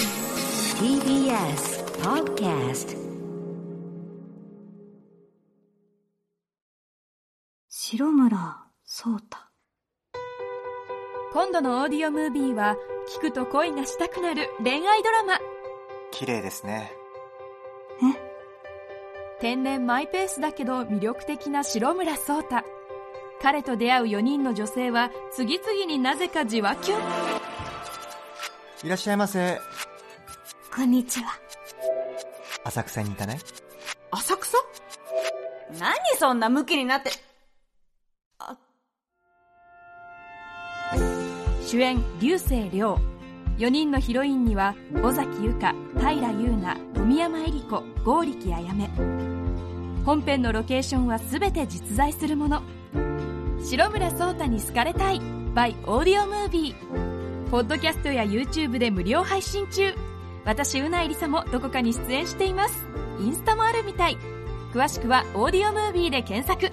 [0.81, 2.97] TBS Podcast
[7.68, 9.37] 白村聡太
[11.35, 12.76] 今度のオーディオムービーは
[13.14, 15.39] 聞くと恋がしたくなる恋愛ドラマ
[16.12, 16.93] 綺麗ですね
[19.41, 22.57] 天然マイペースだけど魅力的な白村聡太。
[23.43, 27.01] 彼と出会う4人の女性は次々になぜかじわキュン
[28.84, 29.59] いらっしゃいませ。
[30.74, 31.30] こんにちは。
[32.64, 33.38] 浅草に行かない？
[34.11, 34.59] 浅草？
[35.78, 37.11] 何そんなムキになって。
[41.66, 42.99] 主演流星涼。
[43.57, 48.88] 4人のヒロインには尾崎由香平優奈富山恵里子剛力あやめ
[50.05, 52.62] 本編のロケーションは全て実在するもの。
[53.62, 55.20] 白村聡太に好かれたい。
[55.55, 59.94] by オーディオムービーポッドキャストや YouTube で無料配信中。
[60.44, 62.86] 私うないりさもどこかに出演しています。
[63.20, 64.16] インスタもあるみたい。
[64.72, 66.72] 詳しくはオーディオムービーで検索。